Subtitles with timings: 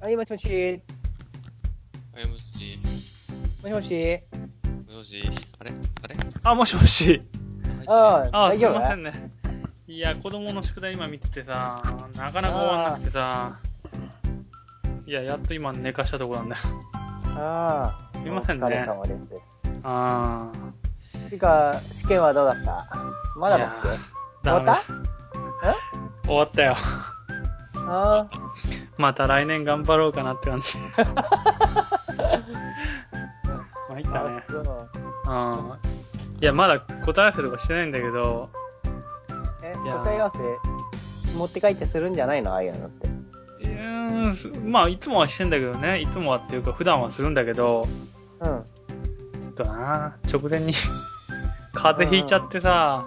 [0.00, 0.48] はい、もしもし。
[0.48, 2.40] はい、もし
[3.62, 3.82] もしもし。
[3.82, 4.22] もし、
[4.96, 5.22] もし、
[5.58, 5.72] あれ？
[6.02, 6.16] あれ？
[6.42, 7.22] あ、もしもし。
[7.86, 9.30] ああ、あ、すいませんね。
[9.86, 11.82] いや、子供の宿題今見ててさ、
[12.16, 13.58] なかなか終わんなくてさ、
[15.06, 16.62] いや、やっと今寝かしたとこなんだよ。
[17.36, 18.18] ああ。
[18.18, 19.34] すいませんねお疲れ様です。
[19.82, 20.50] あ
[21.28, 22.88] てか、試験はどうだった？
[23.36, 23.50] まー。
[23.50, 23.88] だだっけ？
[23.88, 24.00] いや
[24.42, 24.84] 終わった？
[26.26, 26.76] 終わったよ。
[27.74, 28.26] あ
[29.00, 30.78] また来年頑張ろうかなって感じ。
[33.88, 34.12] 参っあ。
[34.12, 34.36] たね。
[34.36, 34.88] あそう。
[35.26, 36.42] うん。
[36.42, 38.50] いや、まだ答え合わせとかしてないんだけど、
[39.62, 40.38] え、答え合わせ
[41.36, 42.52] 持って帰ってするんじゃないの？
[42.52, 43.08] ああいうのって。
[43.08, 46.00] うーんすまあ、いつもはしてんだけどね。
[46.00, 47.82] いつもはっていうか、普段はするんだけど、
[48.40, 48.64] うん。
[49.40, 50.72] ちょっとな、直前に
[51.74, 53.06] 風邪ひいちゃってさ、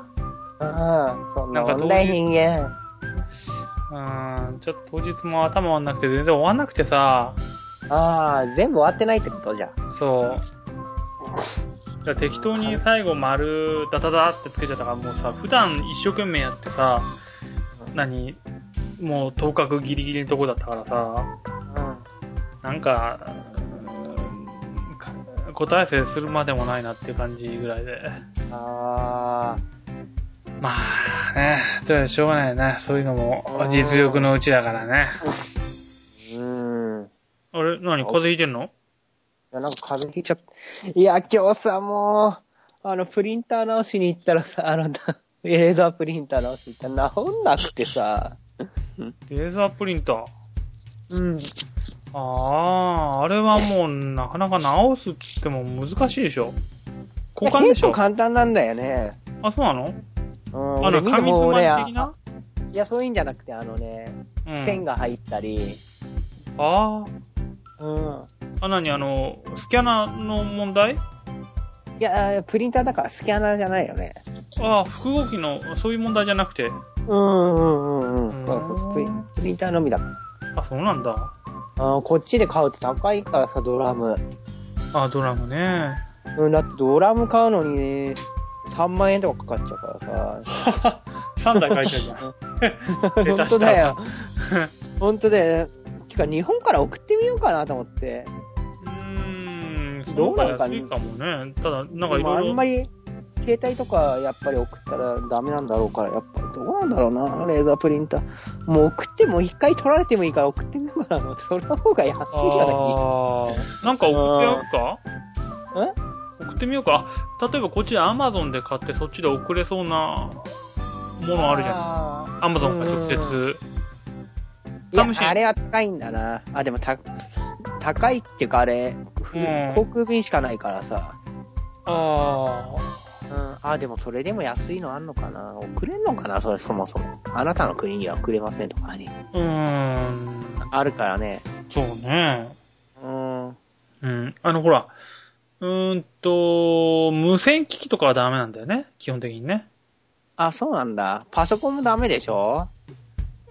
[0.60, 2.83] ああ、そんななんか問題人間。
[3.94, 7.34] うーん、ちょっと当日も頭回んなくて全然終わんなくてさ、
[7.90, 9.72] ああ、全部終わってないってことじゃん。
[9.98, 10.36] そう。
[12.04, 17.02] じゃ適当に最後丸ダダダってつけちゃったからもうさ、普段一生懸命やってさ、
[17.94, 18.36] 何
[19.00, 21.26] もう頭角ギリギリのとこだったからさ、
[21.78, 22.70] うん。
[22.70, 28.02] なんか、うーん答え合わせするまでもないなっていう感じぐらいで。
[28.52, 29.56] あ
[30.64, 32.78] まあね、それはしょうがないよね。
[32.80, 35.10] そういうのも実力のうちだからね。
[35.22, 36.38] あ。
[36.38, 37.10] うん。
[37.52, 38.64] あれ何風邪ひいてんの？
[38.64, 38.70] い
[39.52, 40.98] や、なんか風邪ひいちゃった。
[40.98, 42.38] いや、今日さ、も
[42.86, 44.90] う、あの、プリンター直しに行ったらさ、あの、
[45.44, 48.38] レーザープリンター直しに行ったら治んなくてさ。
[49.28, 50.26] レーザープリンター？
[51.10, 51.40] うん。
[52.14, 56.54] ああ、あれはもうなかなか直すって言っても難しいでしょ
[57.36, 59.20] 交換で結構しょ簡単なんだよね。
[59.42, 59.94] あ、そうなの？
[60.54, 60.86] うん。
[60.86, 62.14] あの、紙詰ま的な、
[62.72, 65.60] いや、そういうんじゃなくて、あのね、うん、線が入ったり、
[66.58, 67.06] あ
[67.80, 68.10] うん。
[68.10, 68.24] あ。
[68.62, 70.96] あ、なにあの、スキャナーの問題？
[70.96, 70.98] い
[72.00, 74.14] や、プリンターだからスキャナーじゃないよね。
[74.62, 76.66] ああ、複合機の、そういう問題じゃなくて？
[76.66, 78.40] うんうんうんうん。
[78.40, 80.00] うんそうそうそうプリンプリンターのみだ。
[80.56, 81.34] あ、そうなんだ。
[81.80, 84.16] あこっちで買うと高いからさ、ドラム。
[84.94, 85.96] あ、ドラムね。
[86.38, 88.14] うん、だってドラム買うのに、
[88.72, 91.02] 3万円とかかかっちゃうからさ。
[91.38, 93.36] 3台書いてるじゃん。
[93.38, 93.98] 本当だよ。
[95.00, 95.68] 本当だよ。
[96.08, 97.36] てか、日本から送ってみよ。
[97.36, 98.26] うかなと思って。
[98.86, 101.54] うーん、どうなのか安いかもね。
[101.62, 102.54] ただ、なんかいろいろ。
[102.54, 102.88] んまり、
[103.42, 108.72] 携帯とかやっぱり送ったらダメなんだろうから、やっぱどうなんだろうな、レーザープリンター。
[108.72, 110.94] もう送っても一回取られてもいいから送ってみよ。
[110.96, 115.00] うかなと思って、それの方が安いじゃないあーなんか送ってやるか
[115.76, 116.14] え
[116.44, 117.08] 送ってみようか。
[117.40, 120.30] あ例えばこっちで Amazon で買ってそっちで送れそうな
[121.22, 121.76] ものあるじゃん。
[121.76, 123.56] ゃ Amazon か直接。
[125.26, 126.42] あれは高いんだな。
[126.54, 126.98] あ、でもた、
[127.80, 131.16] 高いっていうかあれ、ふうん航空便しかないからさ。
[131.86, 132.76] あ
[133.30, 133.58] うん。
[133.64, 137.20] あ、でもそれでも安いのあんのかな送れんのかなそれそもそも。
[137.34, 139.10] あなたの国には送れませんとかに。
[139.10, 139.12] あ。
[139.34, 140.70] うーん。
[140.72, 141.42] あるからね。
[141.72, 142.56] そうね。
[143.04, 143.48] うん。
[143.48, 144.36] うん。
[144.44, 144.88] あの、ほら。
[145.64, 148.86] うーんと、無線機器とかはダメなんだよね。
[149.00, 149.66] 基本的にね。
[150.36, 151.26] あ、そうなんだ。
[151.32, 152.68] パソコンもダメでしょ？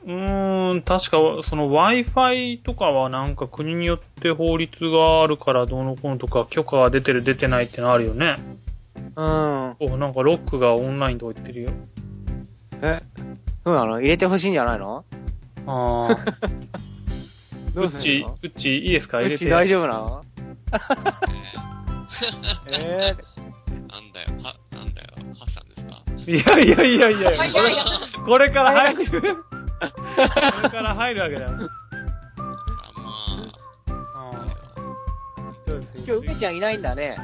[0.04, 1.16] うーん、確か、
[1.48, 8.36] その Wi-Fi とかはなんか国によって法律があるからどうのこうのとか許可が出てる出てないってのあるよね。
[9.16, 9.76] うん。
[9.80, 11.70] お、なんかロックがオンラインとか言ってるよ。
[12.82, 13.00] え、
[13.64, 14.00] そうなの？
[14.00, 15.06] 入れてほしいんじゃないの？
[15.66, 16.16] ああ。
[17.74, 19.22] どうっちうするの、うっち、いいですか？
[19.22, 19.44] 入れて。
[19.46, 20.22] うち大丈夫なの？
[22.68, 23.16] え
[23.88, 25.08] なんだよ、は、なんだよ、
[25.38, 26.60] ハッサンですか？
[26.60, 27.52] いやいやいやいや
[28.24, 29.10] これから入る。
[29.10, 29.14] こ
[30.62, 31.48] れから入るわけだよ。
[31.48, 31.52] あ、
[34.14, 37.16] まあ今日梅ちゃんいないんだね。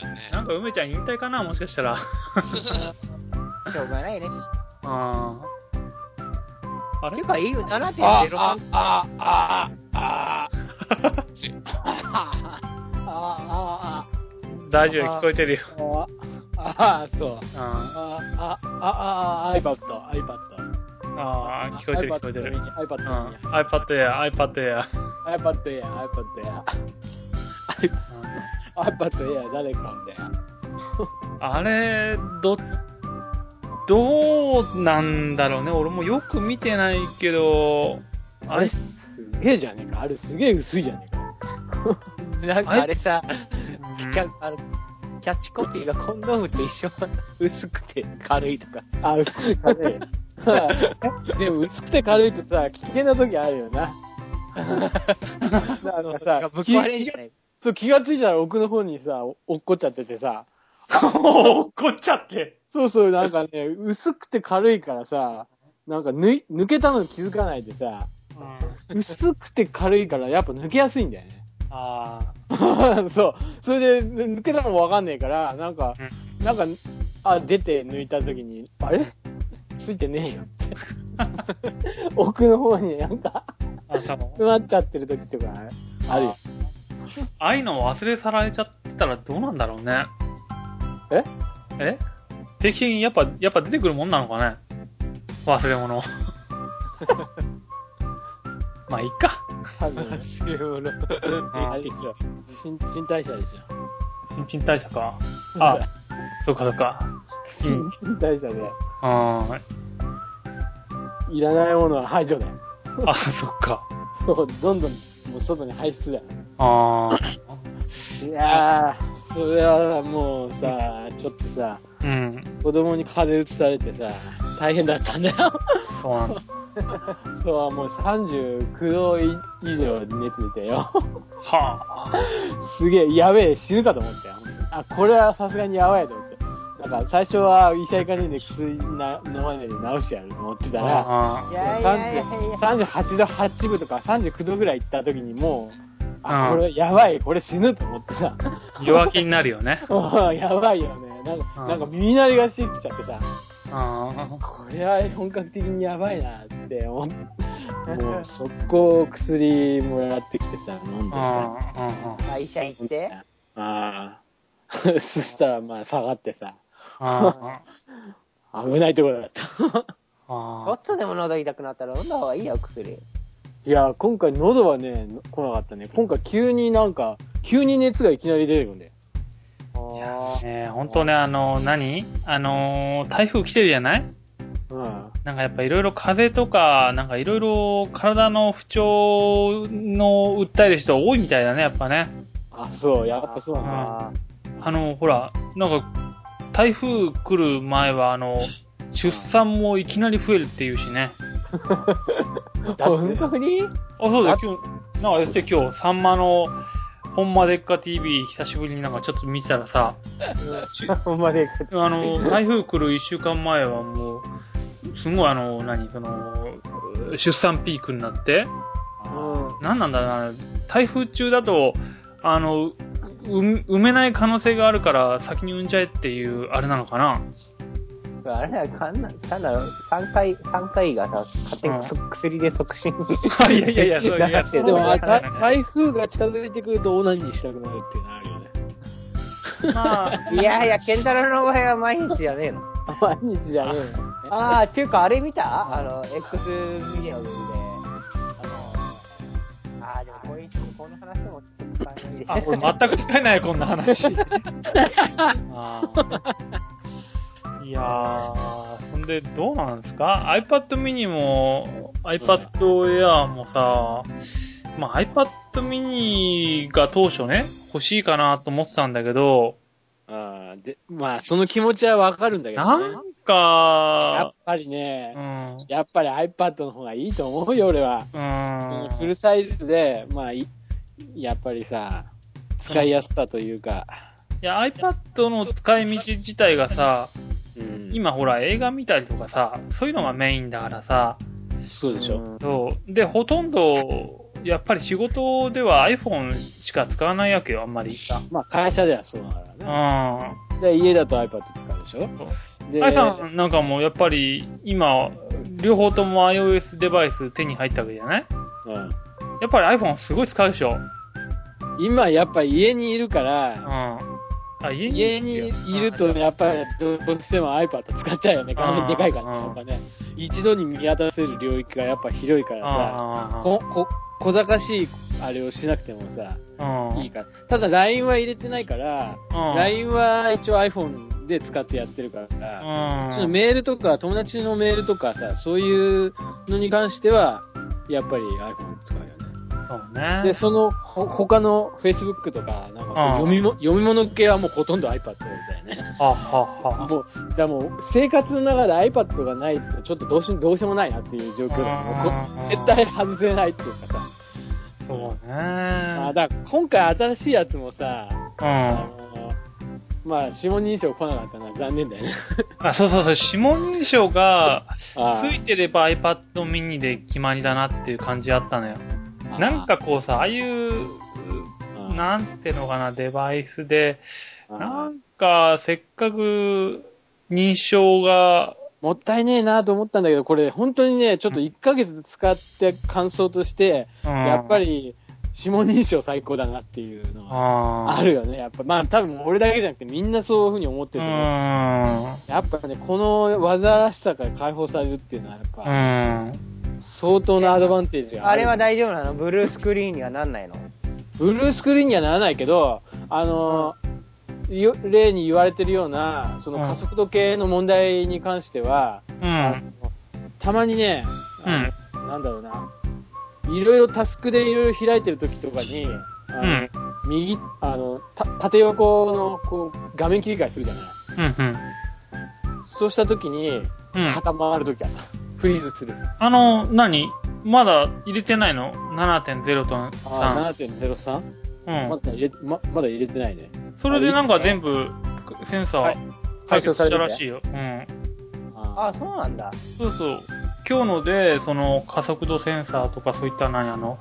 [0.00, 0.30] じゃあね。
[0.32, 1.42] なんか梅ちゃん引退かな？
[1.42, 1.96] もしかしたら。
[1.96, 4.26] しょうがないね。
[4.84, 5.34] あ
[7.02, 7.06] あ。
[7.06, 7.16] あれ？
[7.16, 8.04] てか、いいよ、7.03。
[8.04, 8.24] あ、
[8.72, 10.48] あ、あ、あ、
[13.06, 13.87] あ
[14.70, 16.08] 大丈夫、聞こえてるよ。
[16.56, 17.40] あ、あ、そう。
[17.56, 19.76] ああ、あ、あ、あ、iPad、
[20.12, 20.38] iPad。
[21.20, 22.52] あー、聞こえてる、聞こえてる。
[22.52, 24.84] iPad うんに、iPad Air、iPad Air。
[25.26, 26.64] iPad や、iPad や。
[28.76, 30.18] iPad や、誰かんだよ。
[31.40, 32.56] あれ、ど、
[33.88, 35.70] どうなんだろうね。
[35.70, 38.00] 俺もよく見てないけど、
[38.46, 40.02] あれすげえじゃねえか。
[40.02, 41.18] あれすげえ薄いじゃねえか。
[42.46, 43.22] なんかあれさ、
[43.98, 44.56] キャあの
[45.20, 46.90] キャッチコピーがコンドームと一緒
[47.38, 48.82] 薄くて軽いとか。
[49.02, 51.38] あ、薄くて軽い。
[51.38, 53.92] でも薄くて軽いとさ、危険な時あるよな。
[54.58, 57.30] なんかさ、ぶっ壊れんじゃない
[57.60, 60.46] そう、気がついたら奥の方にさ、落っこっちゃっててさ、
[60.88, 62.60] 落っこっちゃって。
[62.68, 65.46] そうそう、なんかね、薄くて軽いからさ、
[65.86, 68.08] なんか抜い抜けたのに気づかないでさ、
[68.90, 68.98] うん。
[68.98, 71.37] 薄くて軽いからやっぱ抜けやすいんだよね。
[71.70, 72.20] あ
[73.10, 73.34] そう。
[73.62, 75.94] それで、抜けたのもわかんねえから、なんか、
[76.42, 76.64] なんか、
[77.24, 79.00] あ、出て抜いた時に、あれ？
[79.78, 80.76] ついてねえよって。
[82.16, 83.44] 奥の方になんか。
[83.90, 85.52] 詰まっちゃってる時とか、
[86.10, 86.36] あるよ。
[87.38, 90.04] ああいうの忘れ去られちゃってたらどうなんだろうね。
[91.10, 91.24] え？
[91.78, 91.98] え？
[92.58, 94.56] 定期的にやっぱ、やっぱ出てくるもんなのかね？
[95.46, 96.02] 忘れ物。
[98.90, 99.44] まあ、いいか。
[99.78, 100.06] 多分。
[102.46, 103.58] 新、新代謝でしょ。
[104.34, 105.14] 新陳代謝か。
[105.58, 105.78] あ、
[106.44, 106.98] そうかそうか。
[107.44, 108.70] 新陳代謝で、
[109.02, 109.60] あ
[111.30, 112.52] いらないものは排除だよ。
[113.06, 113.82] あ、あ、そっか。
[114.24, 114.90] そう、どんどん、
[115.30, 116.24] もう外に排出だよ。
[116.58, 122.44] ああ、いやー、それはもうさ、ちょっとさ、うん。
[122.62, 124.10] 子供に風邪うつされてさ、
[124.60, 125.36] 大変だったんだよ。
[126.02, 126.57] そうなんだ。
[127.42, 130.76] そう、もう39度以上熱出てよ。
[131.42, 132.10] はあ。
[132.78, 134.34] すげえ、やべえ、死ぬかと思ったよ。
[134.70, 136.38] あ、これはさすがにやばいと思って。
[136.88, 142.22] なんか、最初は医者行かねえで薬な飲まねえで治してやると思ってたら、あいやいやいやいや。
[142.22, 145.88] 38度8分とか39度ぐらい行った時にもう、
[146.22, 149.82] あ、うんこれやばい、これ死ぬと思ってさ、あ弱気になるよね。
[149.90, 151.22] もうやばいよね。
[151.24, 157.14] なんか、うんなんか耳鳴りがしてきちゃってさ、あこれは本格的にやばいなって思って、
[158.02, 161.56] もう速攻薬もらってきてさ、飲んであ。
[161.74, 163.10] さ、あ会社行って？
[163.12, 163.24] あ
[163.56, 164.20] あ。
[165.00, 166.54] そしたらまあ下がってさ、
[166.98, 167.60] あ。
[168.52, 169.42] 危ないところだった。
[169.42, 169.84] ちょ
[170.30, 172.98] あっとでも喉痛くなったら飲んだ方がいいよ、薬。
[173.66, 175.88] いや、今回喉はね、来なかったね。
[175.94, 178.90] 今回急になんか、急に熱がいきなり出てくるんだよ。
[179.94, 179.96] あ。
[179.96, 180.00] い
[180.44, 182.04] や、ね本当ね、あの、何？
[182.24, 184.04] あの、台風来てるじゃない？
[184.70, 185.04] うん。
[185.24, 192.08] なんかやっぱいろいろ風邪とか、なんかいろいろ体の不調の訴える人多いみたいだね、やっぱね。
[192.50, 193.70] あ、そう、やっぱそうなんだ。
[193.70, 194.12] あ
[194.60, 195.86] あの、ほら、なんか、
[196.52, 198.36] 台風来る前は、あの、
[198.92, 201.10] 出産もいきなり増えるっていうしね。
[202.78, 203.62] 本当に？
[203.62, 203.68] あ、
[204.08, 206.46] そうだよ、今日、なんかですよ、今日、サンマの、
[207.14, 209.96] ほんまでっか TV 久しぶりになんかちょっと見てたらさ、
[211.04, 211.48] ほんまで。
[211.72, 214.22] あの、台風来る一週間前はもう、
[214.96, 216.56] すごいあの、何、その、
[217.16, 218.46] 出産ピークになって、
[219.12, 219.62] うん。
[219.62, 220.38] なんなんだろうな、
[220.68, 221.74] 台風中だと、
[222.22, 222.74] あの、う
[223.26, 227.20] 産めない可能性があるから先に産んじゃえっていう、あれなのかな
[228.36, 232.94] あれは、かんな、なんだろう、3回、三回がさ、勝手にそ薬で促進
[233.48, 233.58] に。
[233.58, 238.48] いやいやいや そういしてるでも、あそうだね台台風が近づいてくるとオナニーしたくなるっていうのあるよね。
[239.74, 242.62] まあ、いやいや、 ケンタロウの場合は毎日じゃねえの。
[243.00, 244.08] 毎日じゃねえの。
[244.30, 245.74] あー、っていうか、あれ見た？
[245.74, 246.36] あの、X
[246.96, 247.32] ビデオで、あ
[248.46, 252.24] の、あー、でもこいつ、この話もちょっと使えないで。
[252.28, 254.06] あ、これ全く使えないよ、こんな話。
[255.54, 256.60] あー
[257.68, 264.02] いやー、そんで、どうなんですか ?iPad mini も、iPad Air もさ、
[264.78, 265.28] まあ iPad
[265.68, 267.44] mini が当初ね、
[267.74, 269.56] 欲しいかなと思ってたんだけど、
[270.06, 272.88] ああ、で、まあ、その気持ちはわかるんだけどね。
[272.88, 278.06] なんやっか、ぱりねう、ん、やっぱり iPad の方がいいと思うよ、俺は。
[278.12, 279.08] そのフうん。
[279.08, 280.48] ルサイズで、まあ、い
[281.14, 282.06] やっぱりさ、
[282.56, 284.07] 使いやすさというか、い
[284.40, 287.08] や、iPad の使い道自体がさ、
[287.56, 291.16] うん、今ほら映画見たりとかさ、そういうのがメインだからさ、
[291.64, 292.18] そうでしょ。
[292.18, 292.92] うんそう。
[292.92, 297.98] で、ほとんど、やっぱり仕事では iPhone しか使わないわけよ、あんまり。
[298.30, 300.30] まあ、会社ではそうだからね。
[300.54, 300.60] うん。
[300.60, 302.08] で、家だと iPad 使うでしょ
[302.70, 305.10] で、あいさんなんかもうやっぱり今、
[305.60, 308.26] 両方とも iOS デバイス手に入ったわけじゃない？
[308.66, 308.74] うん
[309.40, 310.76] やっぱり iPhone すごい使うでしょ
[311.80, 313.22] 今やっぱ家にいるか
[314.00, 314.07] うん。
[314.60, 318.54] ら、あ、家に家にいるとやっぱりどうしても iPad 使っちゃうよね。
[318.54, 319.38] 画面でかいからね。
[319.38, 319.80] うんやっぱね。
[320.16, 322.96] 一度に見渡せる領域がやっぱ広いからさ、
[323.38, 323.88] あこ、こ、
[324.18, 324.88] 小賢しい
[325.22, 326.36] あれをしなくてもさ。
[327.00, 327.26] いいから。
[327.48, 329.56] ただ LINE は入れてないから、うん。
[329.56, 333.12] LINE は一応 iPhone で使ってやってるから、うん。
[333.12, 336.12] そのメールとか、友達のメールとかさ、そういう
[336.48, 337.44] のに関しては、
[337.88, 339.27] やっぱり iPhone 使うよね。
[339.68, 340.22] そうね。
[340.24, 345.96] で、その、ほ他の Facebook とか、なんか読みも、読み物系はもうほとんど iPad だよね。
[345.98, 346.88] ははは。
[346.88, 347.06] もう、
[347.36, 351.76] だもう、生活の中で iPad がないと、ちょっとどうし、どうしようもないなっていう状況だよ。
[351.76, 354.00] もう絶対外せないっていうかさ。
[354.88, 355.34] そうね。
[355.34, 358.08] あだから今回新しいやつもさ、
[358.40, 358.98] うん。
[360.08, 361.52] まあ、指紋認証来なかったな。
[361.52, 362.08] 残念だよね。
[362.60, 364.64] あ、そうそうそう、指紋認証が
[364.96, 368.76] あついてれば iPad mini で決まりだなっていう感じあったのよ。
[369.30, 370.72] あなんかこうさ、ああいう、
[371.90, 374.00] あなんてのかな、デバイスで、
[374.48, 376.84] あなんか、せっかく
[377.30, 384.94] 認証が、もったいねえなと思ったんだけど、これ本当にね、ちょっと1ヶ月使って感想として、うんやっぱ、り
[385.36, 388.38] 指紋認証最高だなっていうのはああるよね。
[388.38, 391.26] やっぱ、まあ多分俺だけじゃなくてみんなそういう風に思ってうると思う。
[391.26, 391.26] ん。
[392.26, 396.57] やっぱね、この煩わしさから解放されるっていうのはやっうぱ、ん。
[396.78, 398.30] 相当なアドバンテージがある。
[398.30, 399.14] あれは大丈夫なの？
[399.14, 400.54] ブルースクリーンにはなんないの？
[401.18, 403.74] ブルースクリーンにはならないけど、あの
[404.48, 409.28] よ例に言われてるような、その加速度計の問題に関しては、うん。
[409.28, 409.60] あの
[410.38, 411.04] たまにね、
[411.44, 411.72] うん
[412.08, 412.70] なんだろうな、
[413.50, 415.86] いろいろタスクでいろいろ開いてる時とかに、
[416.28, 416.70] あのうん
[417.08, 420.84] 右、あの、た縦横のこう画面切り替えするじゃない
[421.16, 421.46] うん。
[421.46, 421.56] うん。
[422.66, 423.62] そうした時に、
[423.94, 424.08] うん。
[424.08, 425.02] 固まる時あった。
[425.38, 425.94] フリーズする。
[426.18, 427.08] あの、何？
[427.44, 430.68] まだ入れてないの ?7.0 とあ3。
[430.68, 431.22] 7.03?
[431.66, 431.88] うん。
[431.88, 433.50] まだ入れ、ま、まだ入れてないね。
[433.80, 434.88] それでなんか全部、
[435.44, 437.40] センサはいー、解消されててらしいよ。
[437.44, 437.86] うん。
[438.56, 439.52] ああ、そうなんだ。
[439.78, 440.20] そうそう。
[440.68, 443.98] 今日ので、その加速度センサーとかそういった何あの、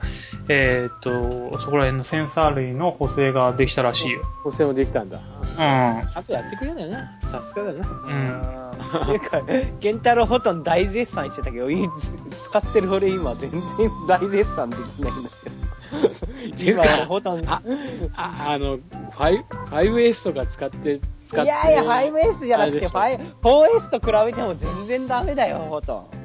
[0.49, 4.21] えーっと、そこら辺のセンサー類の補正ができたらしいよ。
[4.43, 5.17] 補正もできたんだ。
[5.17, 5.21] う
[5.55, 7.19] ちゃんとやってくれんだよな。
[7.21, 7.87] さすがだな。
[7.87, 7.91] ん。
[7.91, 9.05] うん。
[9.05, 9.41] ていうか、
[9.79, 11.87] ケンタロウほとんど大絶賛してたけど、い
[12.43, 13.61] 使ってる俺今全然
[14.05, 15.57] 大絶賛できないんだけど。
[16.69, 17.49] 今俺ほとんど。
[17.49, 17.61] あ、
[18.13, 21.49] あ、あの、5、5S とか使って、使って。
[21.49, 26.16] いやいや、5S じゃなくて、あれでしょ5 4S と比べても全然ダメだよ、ほと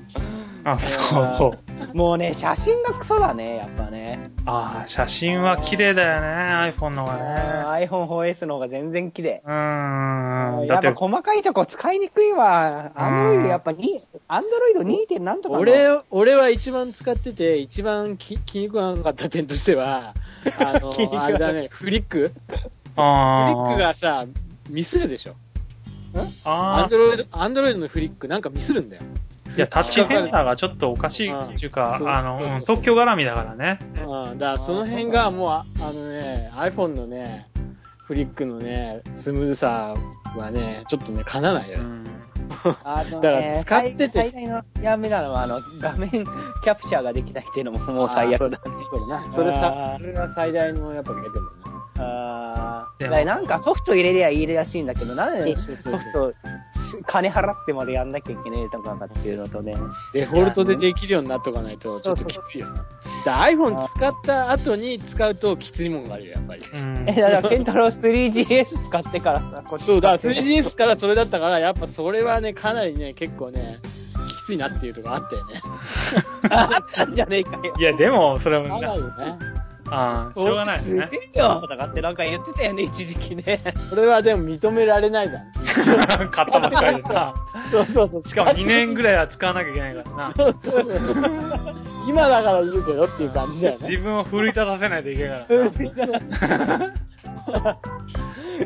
[0.65, 1.95] あ、そう。
[1.95, 1.97] ん。
[1.97, 4.21] もうね、写真がクソだね、やっぱね。
[4.47, 7.87] ああ、写真は綺麗だよね、iPhone の方がね。
[7.87, 9.43] iPhone4S の方が全然綺麗。
[9.45, 10.67] うーん。
[10.69, 12.93] だやっ、ってぱ細かいとこ使いにくいわ。
[12.95, 15.07] アンドロイドやっぱに、アンドロイド 2.
[15.09, 20.15] 点なんとかの俺、俺は一番使ってて、一番気気に食わなかった点としては、
[20.59, 22.19] あの、 あれだね、フリック？
[22.19, 22.33] フリ
[22.97, 24.27] あックがさ、
[24.71, 25.35] ミスるでしょ。
[26.45, 29.03] ああアンドロイド、アンドロイドのフリックなんかミスるんだよ。
[29.57, 33.79] いや、タッチセンサーがちょっとおかしいっていうかう、んあの、そうそうそううん特許絡みだからね。
[34.05, 37.49] うん、だからその辺がもう、ああのね、iPhone のね、
[38.07, 39.95] フリックのね、スムーズさ
[40.37, 41.79] はね、ちょっとね、かなないよ。
[41.81, 42.05] うん。
[42.85, 48.59] あのだからね、使ってて最最大のやめなのは、あの、画面キャプチャーができないっていうのももう最悪だね。
[48.91, 49.31] そうだな。
[49.31, 51.51] それあさー、それが最大のやっぱ欠点だよね。
[51.99, 52.42] あ
[53.09, 56.35] なんかソフト入れりゃいいらしいんだけど、なんでそうそうそうソフト、
[57.07, 59.75] 金払ってまでやんなきゃいけねえとかっていうのとね。
[60.13, 62.85] デフォルトでできるようになっとかないと、ちょっときついよな。
[63.25, 66.63] iPhone 使った後に使うときついもんがあるよ、やっぱり。
[66.63, 73.79] うんえ、だから、ケンタロウ 3GS 使ってからさ、こっちそう、だから使って 3GS からそれだったから、やっぱそれはね、かなりね、結構ね、
[74.43, 75.55] きついなっていうとこあったよね。
[76.51, 77.75] あったんじゃねえかよ。
[77.79, 79.62] いや、でも、それもかなりね。
[79.95, 81.09] ああ、しょうがないよすね。
[81.11, 83.61] げえよとかってなんか言ってたよね、一時期ね。
[83.91, 85.53] それはでも認められないじゃん。
[86.31, 87.35] 買ったばっかりでさ。
[87.71, 88.29] そうそうそう。
[88.29, 90.31] しかも2年ぐらいは使わなきゃいけないからな。
[90.31, 90.97] そうそうそう。
[92.09, 93.89] 今だから言うけどっていう感じだよね。
[93.89, 96.93] 自分を奮い立たせないといけないからな。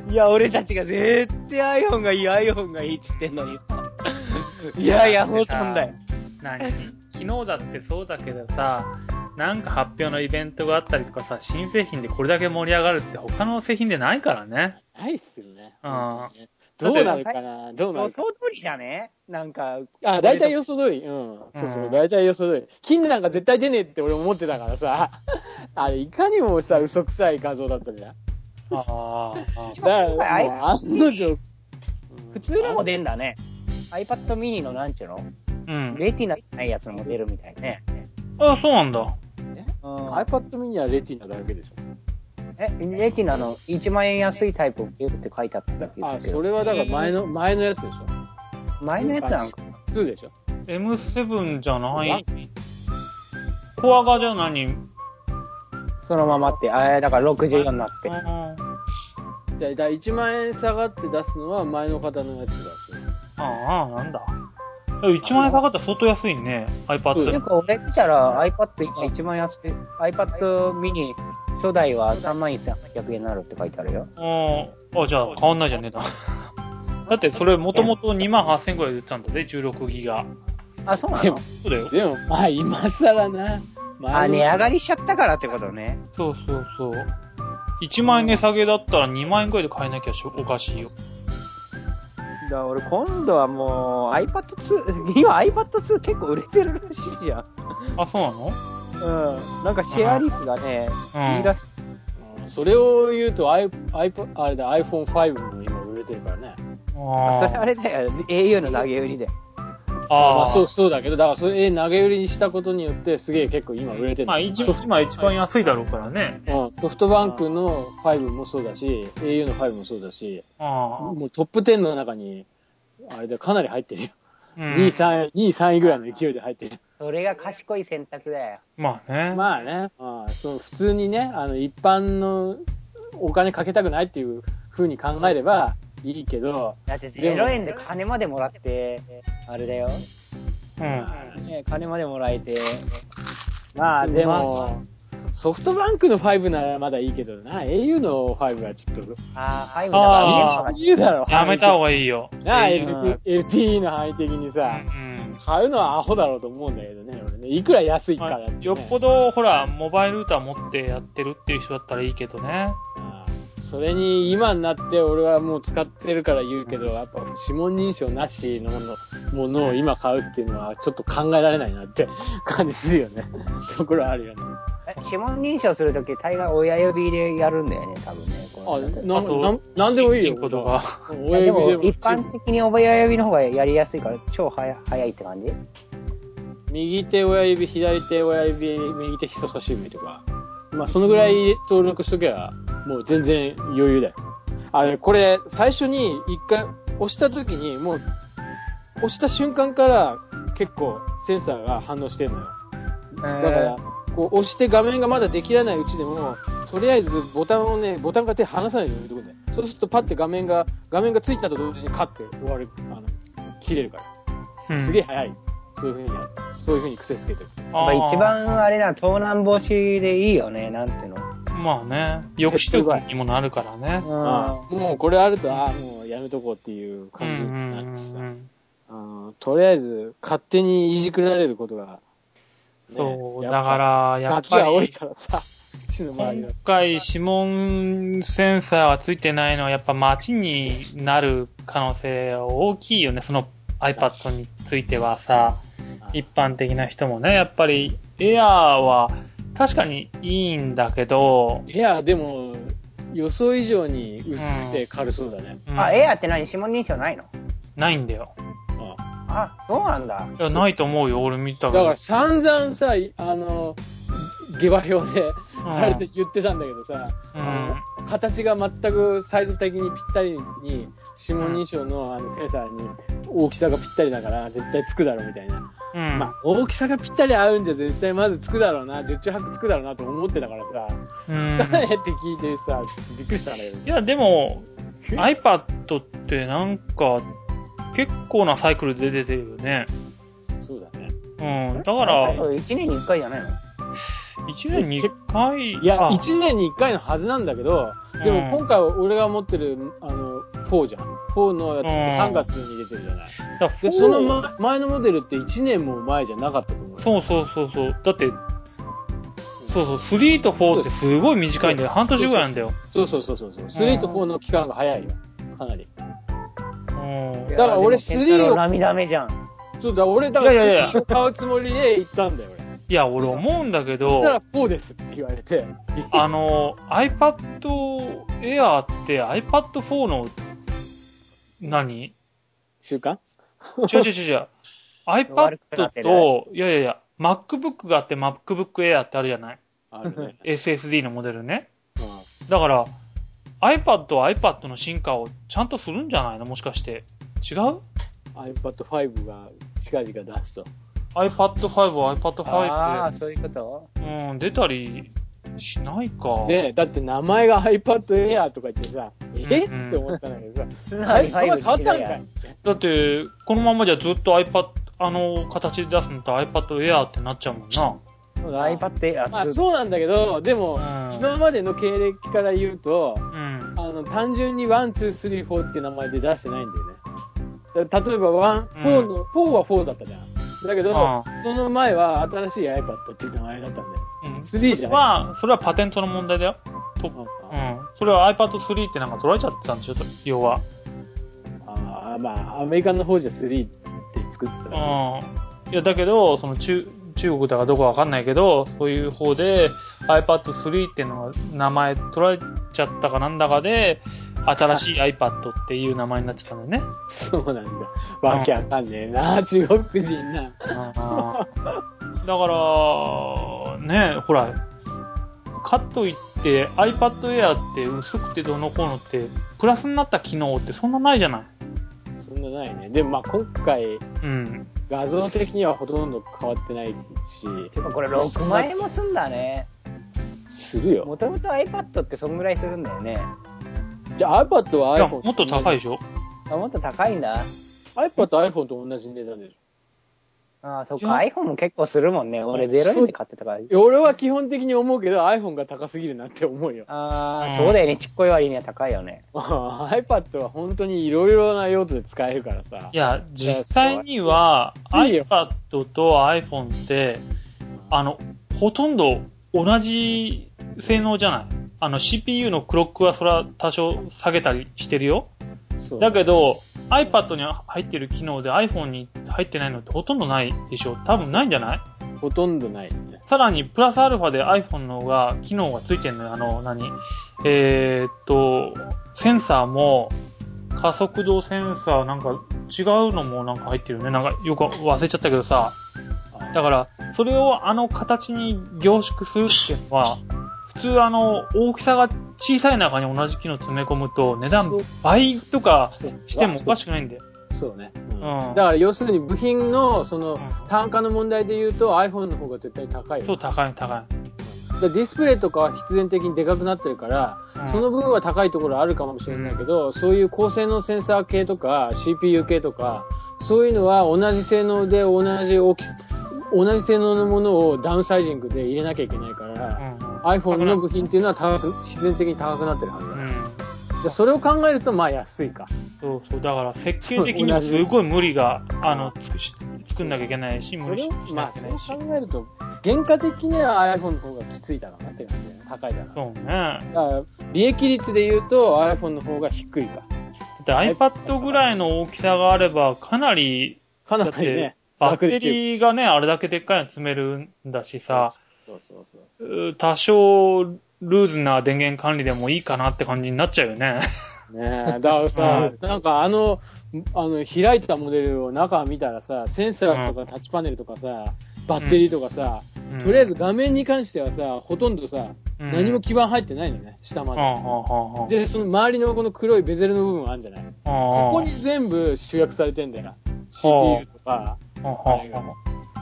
[0.09, 3.93] いや、俺たちが絶対 iPhone がいい、iPhone がいいって言ってんのにさ。
[4.79, 5.95] いやいや、ほとんどだよ。
[6.43, 6.97] 何？
[7.19, 8.85] 昨日だってそうだけどさ、
[9.37, 14.83] なんか発表のイベントがあったりとかさ、新製品でこれだけ盛り上がるって他の製品でないからね。
[14.99, 15.75] ないっすよね。
[15.83, 16.29] うん
[16.79, 17.73] どうなるかな？
[17.73, 19.11] どうな予るか想通りじゃね？
[19.29, 19.79] なんか。
[20.05, 20.99] あ、大体予想通り。
[20.99, 21.39] うん。
[21.55, 22.67] そうそうう、ん大体予想通り。
[22.83, 25.11] 金なんか絶対出ねえって俺思ってたからさ。
[25.75, 28.15] あれ、いかにもさ、嘘くさい画像だったじゃん。
[28.73, 29.35] ああ。
[29.75, 31.39] だから、もう案の定。
[32.35, 33.37] 普通のも出んだね。
[33.93, 35.17] iPad mini のなんちゅうの？
[35.67, 35.95] うん。
[35.97, 37.83] レティナじゃないやつも出るみたいね。
[38.39, 39.17] あ、そうなんだ。
[39.83, 41.73] うん、iPad mini はレティナだけでしょ。
[42.59, 46.39] え、レティナの1万円安いタイプを出るって書いてあっただけであ、すけど。
[46.39, 47.95] それはだから前の、前のやつでし
[48.81, 49.63] 前のやつなんか。
[49.63, 49.93] ょ。
[49.93, 50.31] 2でしょ。
[50.67, 52.25] M7 じゃない？
[53.77, 54.75] コアガじゃ何？
[56.09, 58.11] そのままって、あれだから64になって。
[58.11, 58.55] あ
[59.61, 62.59] だいたい1万円下がって出すのは前の方のやつだし。
[63.39, 64.21] あ、なんだ。
[65.03, 66.67] 1万円下がったら相当安いね。
[66.89, 67.41] iPad いう。
[67.41, 69.73] か俺見たら iPad 今一番安い。
[70.01, 71.13] iPad mini
[71.63, 74.09] 初代は3万1800円になるって書いてあるよ。
[74.95, 76.03] ああ、じゃあ変わんないじゃん、値段。
[77.09, 80.25] だってそれもともと2万8000円くらいで売ってたんだぜ、16ギガ。
[80.87, 81.23] あ、そうなの？
[81.23, 81.91] でもそうだよ。
[81.91, 83.61] でも、まあ今更な。
[84.05, 85.99] あ、値上がりしちゃったからってことね。
[86.13, 87.07] そうそうそう。
[87.83, 90.91] 1万円値下げだったら2万円くらいで買えなきゃしょおかしいよ。
[92.47, 97.45] だから俺今度はもう iPad 2、今 iPad 2結構売れてるらしいじゃん。
[97.97, 98.53] あ、そうなの？
[99.59, 99.65] うん。
[99.65, 101.67] なんかシェア率がね、うんいいらしい。
[101.81, 101.87] うん
[102.49, 106.55] それを言うと、I、iPod、あれだ、iPhone5 も今売れてるからね。
[106.97, 109.27] あそれあれだよ、au の投げ売りで。
[110.11, 114.27] あまあそう、そうだけど、だからそれ投げ売りにしたことによってすげえ結構今売れてる。
[114.27, 116.43] まあ一今一番安いだろうからね。
[116.47, 122.47] うん、ソフトバンクの5もそうだし、au の5もそうだし、あもうトップ10の中に、
[123.11, 124.09] あれでかなり入ってるよ。
[124.59, 124.61] あ。
[124.61, 124.89] う2位、ん。
[124.89, 126.79] 3位、2位、3位ぐらいの勢いで入ってる。
[126.99, 128.59] それが賢い選択だよ。
[128.77, 129.35] まあね。
[129.35, 132.57] まあね、ああその普通にね、あの、一般の
[133.19, 139.01] お金かけたくないっていう風に考えればいいけど、だって0円で金までもらって、
[139.49, 139.89] あれだよ。
[140.81, 141.47] うん。
[141.47, 142.57] ね、金までもらえて。
[143.75, 144.83] まあでも、
[145.33, 151.27] ソフトバンクの5ならまだいいけどな、au の5はちょっと、ああ、5だあからー厳しすぎるだろ。
[151.29, 152.31] やめた方がいいよ。
[152.45, 155.37] なあ、LTE の範囲的にうさ、ん。
[155.45, 157.49] 買うのはアホだろうと思うんだけどね、俺ね。
[157.49, 158.59] いくら安いからって、ね。
[158.63, 162.49] よっぽど、ほら、モバイルルーター持ってやってるっていう人だったらいいけどね。
[162.99, 163.36] ああ
[163.77, 172.09] それに今になって俺はもう使ってるから言うけど、やっぱ指紋認証なしのものものを今買うっていうのはちょっと考えられないなって
[172.47, 173.25] 感じするよね。
[173.77, 174.43] ところあるよね。
[174.89, 178.33] え指紋認証するとき、大概親指でやるんだよね、多分ね。
[178.55, 178.89] こあ、の
[179.21, 180.33] ななんなんでもいいよ。
[180.33, 180.83] チンコとか。
[181.29, 185.53] いやでも、親指一般的に親指の方がやりやすいから、超早早いって感じ？
[186.73, 190.23] 右手親指、左手親指、右手人差し指とか。
[190.77, 192.53] まあ、そのぐらい登録しとけば、
[192.87, 194.15] もう全然余裕だよ。
[194.73, 196.67] あれ、これ、最初に一回
[196.99, 198.01] 押した時に、もう、
[198.97, 200.19] 押した瞬間から
[200.55, 202.47] 結構センサーが反応してるのよ。
[203.17, 203.77] だから、
[204.15, 206.37] こう押して画面がまだ出きらないうちでも、
[206.71, 209.37] とりあえずボタンをね、ボタンから手離さないで置いとくんだよ。
[209.55, 213.03] そうするとパッて画面が、画面がついたと同時にカッて終わる、あの、
[213.61, 214.05] 切れるから。
[214.77, 215.33] うんすげえ早い。
[215.79, 217.51] そういう風にや、そういう風に癖つけてる。
[217.73, 221.17] まあ一番あれな、盗難防止でいいよね、なんていうの。
[221.57, 222.23] まあね。
[222.39, 224.03] 抑止力にもなるからね。
[224.05, 228.19] ああもうこれあると、ああ、もうやめとこうっていう感じになるしさ。
[228.19, 228.51] うん
[228.89, 231.99] ああとりあえず、勝手にいじくられることが、
[232.91, 235.43] ねそう、だから、やっガキが多いぱり、からさ、
[235.99, 236.33] 今。
[236.65, 243.23] 回指紋センサーがついてないのはやっぱ街になる可能性は大きいよね。
[243.23, 243.49] その
[243.81, 245.57] iPad についてはさ、
[246.13, 249.11] 一般的な人もね、やっぱり Air は
[249.57, 252.55] 確かにいいんだけど、いや、でも、
[253.15, 255.59] 予想以上に薄くて軽そうだね。
[255.69, 257.25] うんあ、エアって何指紋認証ないの？
[257.77, 258.35] ないんだよ。
[259.29, 260.27] ああ、そうなんだ。
[260.39, 261.23] いや、ないと思うよ。
[261.23, 261.97] 俺見たけどだから。
[261.97, 263.75] 散々さ、あの、
[264.61, 265.33] 下馬評で、うん
[265.69, 272.89] あれで言ってたんだけどさ、うん形が全くサイズ的にぴったりに、指紋認証のあのセンサーに
[273.29, 275.73] 大きさがぴったりだから絶対つくだろうみたいな。
[275.95, 276.19] うん。
[276.19, 280.89] まあ、大きさがぴったり合うんじゃ絶対まずつくだろうな、十中八九つくだろうなと思ってたからさ、
[281.29, 282.83] うんつかないって聞いてさ、
[283.17, 283.79] びっくりしたんだけど。
[283.79, 284.63] いや、でも、
[285.11, 287.21] iPad ってなんか、
[287.95, 289.87] 結構なサイクルで出てるよね。
[290.67, 291.09] そうだね。
[291.73, 291.83] うん。
[291.83, 293.49] だから、1年に1回じゃないの
[294.49, 300.26] 1年に1回、いや、1年に1回のはずなんだけど、でも今回俺が持ってる、あの、
[300.67, 301.03] 4じゃん。
[301.35, 303.29] 4のやつって3月に出てるじゃない。
[303.61, 306.99] だで、その、ま、前のモデルって1年も前じゃなかったと思うよ。
[306.99, 307.97] そうそうそうそう。
[308.05, 308.27] だって、
[309.73, 311.91] そうそう、3と4ってすごい短いんだよ。
[311.91, 312.73] 半年ぐらいなんだよ。
[312.91, 313.67] そうそうそうそうそう。
[313.67, 315.11] 3と4の期間が早いよ。
[315.59, 315.87] かなり。
[316.91, 317.49] うん。
[317.51, 319.49] だから俺3を涙目じゃん。
[319.81, 322.65] そうだ、俺だからいやいやいや3を買うつもりで行ったんだよ、俺。
[322.89, 325.67] いや、俺思うんだけそしたらど、4ですって言われて。
[326.13, 327.35] あの、iPad
[328.41, 330.29] Air って iPad4 の、
[331.67, 332.15] 何？
[332.83, 333.19] 習慣？
[333.79, 334.49] 違う違う違う
[335.07, 335.59] iPad る
[336.03, 339.59] と、いやいやいや、MacBook があって MacBook Air ってあるじゃない？
[339.91, 340.37] あるね。
[340.45, 341.69] ?SSD のモデルね。
[341.97, 342.85] うだから、
[343.61, 346.45] iPad は iPad の進化をちゃんとするんじゃないの？
[346.45, 347.05] もしかして。
[347.49, 347.61] 違う？
[347.61, 347.81] ん
[348.35, 349.49] iPad 5が
[349.81, 350.65] 近々出すと。
[351.15, 353.89] ?iPad5 は iPad5 ああ、で、そういうこと？
[353.97, 355.11] うん、出たり
[355.61, 356.47] しないか。
[356.47, 359.65] ねだって名前が iPad Air とか言ってさ、え？
[359.65, 362.27] うんって思ったんだけどさ、すなわち変わ5ったんかい
[362.63, 364.67] だって、このままじゃずっと iPad、
[364.99, 367.97] あの形で出すのと iPad Air ってなっちゃうもんな。
[368.37, 369.53] iPad エアまあ2。
[369.53, 373.75] そうなんだけど、でも、うん今までの経歴から言うと、うん。
[373.79, 376.87] あの、単純に1、2、3、4って名前で出してないんだよ
[377.85, 377.89] ね。
[377.89, 380.36] だ例えば、1、4の、4は4だったじゃん。
[380.65, 384.07] だけど、あその前は新しい iPad っていう名前だったんだよ。
[384.25, 384.37] うん。
[384.37, 386.57] 3じゃないまあ、それはパテントの問題だよ。
[387.01, 387.27] とうんうん。
[387.99, 390.61] それは iPad3 ってなんか取られちゃってたんでしょ要は。
[391.67, 395.73] ああ、まあ、アメリカの方じゃ3って作ってたうん。
[395.73, 399.71] いや、だけど、その中、中国だかどこかわかんないけど、そういう方で
[400.09, 402.39] iPad3 っていうのが名前取られ
[402.73, 404.01] ちゃったかなんだかで、
[404.47, 406.89] 新しい iPad っていう名前になっちゃったんだよね。
[407.09, 407.71] そうなんだ。
[408.23, 410.43] わけわかんねえな、中国人な。
[410.43, 410.53] だ
[410.95, 411.47] か
[412.25, 414.55] ら、ね、ほら、
[415.65, 419.27] かといって iPad Air って薄くてどうのこうのって、
[419.59, 421.43] プラスになった機能ってそんなないじゃない
[422.15, 422.89] そんなないね。
[422.91, 423.85] でもまあ今回、
[424.23, 424.67] うん。
[424.89, 426.97] 画像的にはほとんど変わってないし、
[427.71, 429.67] てかこれ6万円もすんだね。
[430.49, 431.05] するよ。
[431.05, 433.21] もともと iPad ってそんぐらいするんだよね。
[434.19, 435.99] じゃあ iPad はいや、iPhone もっと高いでしょ？
[436.51, 437.45] あ、もっと高いんだ。
[437.95, 439.57] iPad と iPhone と同じ値段でしょ。
[440.69, 441.07] ああ、そっか。
[441.23, 442.43] iPhone も結構するもんね。
[442.43, 443.59] 俺0円で買ってたから。
[443.61, 446.85] いや俺は基本的に思うけど iPhone が高すぎるなって思うよ。
[446.89, 447.97] ああ、うんそうだよね。
[447.99, 449.25] ちっこい割には高いよね。
[449.35, 452.97] iPad は本当にいろいろな用途で使えるからさい。
[452.97, 455.49] や、実際には iPad
[455.93, 457.19] と iPhone って、
[457.91, 458.19] あの、
[458.59, 459.21] ほとんど
[459.53, 460.51] 同じ
[460.81, 461.66] 性能じゃない？
[461.79, 465.29] あの CPU のクロックはそれは多少下げたりしてるよ。
[466.01, 466.57] だけど、
[466.91, 471.81] iPad に入ってる機能で iPhone に入ってないのってほとんどないでしょ多分ないんじゃない？
[472.21, 473.21] ほとんどないね。
[473.27, 476.33] さらに、プラスアルファで iPhone の方が、機能がついてんのよ。
[476.33, 476.83] あの、何？
[477.45, 478.73] えーっと、
[479.15, 480.09] センサーも、
[480.81, 484.11] 加速度センサーなんか違うのもなんか入ってるよね。
[484.11, 485.73] なんかよく忘れちゃったけどさ。
[486.55, 490.46] だから、それをあの形に凝縮するっていうのは、普
[490.77, 492.09] 通あの、大きさが
[492.39, 494.71] 小さい中に同じ機能詰め込むと、値段
[495.03, 497.23] 倍とかしてもおかしくないんだよ。
[497.53, 497.93] そうね。
[498.13, 498.49] うん。
[498.49, 498.55] うん。
[498.55, 500.39] だから要するに部品のそのん。
[500.69, 503.27] 単価の問題で言うと iPhone の方が絶対高いよ。
[503.27, 504.05] そう、高い高い。
[504.81, 507.69] ディスプレイとかは必然的にでかくなってるから、うん。
[507.69, 513.05] その分は高いところあるかもしれないけど、そういう高性能センサー系とか CPU 系とか、
[513.41, 515.93] そういうのは同じ性能で同じ大きさ、
[516.55, 523.15] 同じ性能のものをダウンサイジングで入れなきゃいけないから、うんうん iPhone の部品っていうのは高く、必然的に高くなってるはずだ。
[523.15, 524.03] うん。
[524.03, 525.67] でそれを考えるとまあ安いか。
[526.01, 526.41] そうそう。
[526.41, 531.89] だから設計的にもすごい無理が、あの、つくし、作んなきゃいけないし、無理しなきゃいけないし。
[531.89, 532.47] 考えると、
[532.85, 535.61] 原価的には iPhone の方がきついだろうなって感じね。
[535.69, 536.15] 高いだろうな。
[536.15, 536.33] そう
[536.85, 536.95] ね。
[536.95, 539.95] だから、利益率で言うと iPhone の方が低いか。
[539.97, 545.39] だって iPad ぐらいの大きさがあれば、かなり、かなりねて、、バッテ。
[545.39, 548.33] リーがね、あれだけでっかいの詰めるんだしさ、
[548.67, 549.69] そうそうそうそう。
[549.69, 554.01] う多少、ルーズな電源管理でもいいかなって感じになっちゃうよね。
[554.53, 556.61] ねえ、だからさ、なんかあの、
[557.15, 561.35] あの、開いたモデルを中見たらさ、センサーとかタッチパネルとかさ、
[561.67, 568.39] バッテリーとかさ、うんとりあえず画面に関してはさ、ほとんどさ、うん何も基板入ってないのね、下まはあで。
[568.41, 570.65] で、その周りのこの黒いベゼルの部分あるんじゃない？
[570.85, 573.15] あここに全部集約されてんだよ。
[573.51, 574.31] CPU とか。
[574.31, 575.55] はあはあは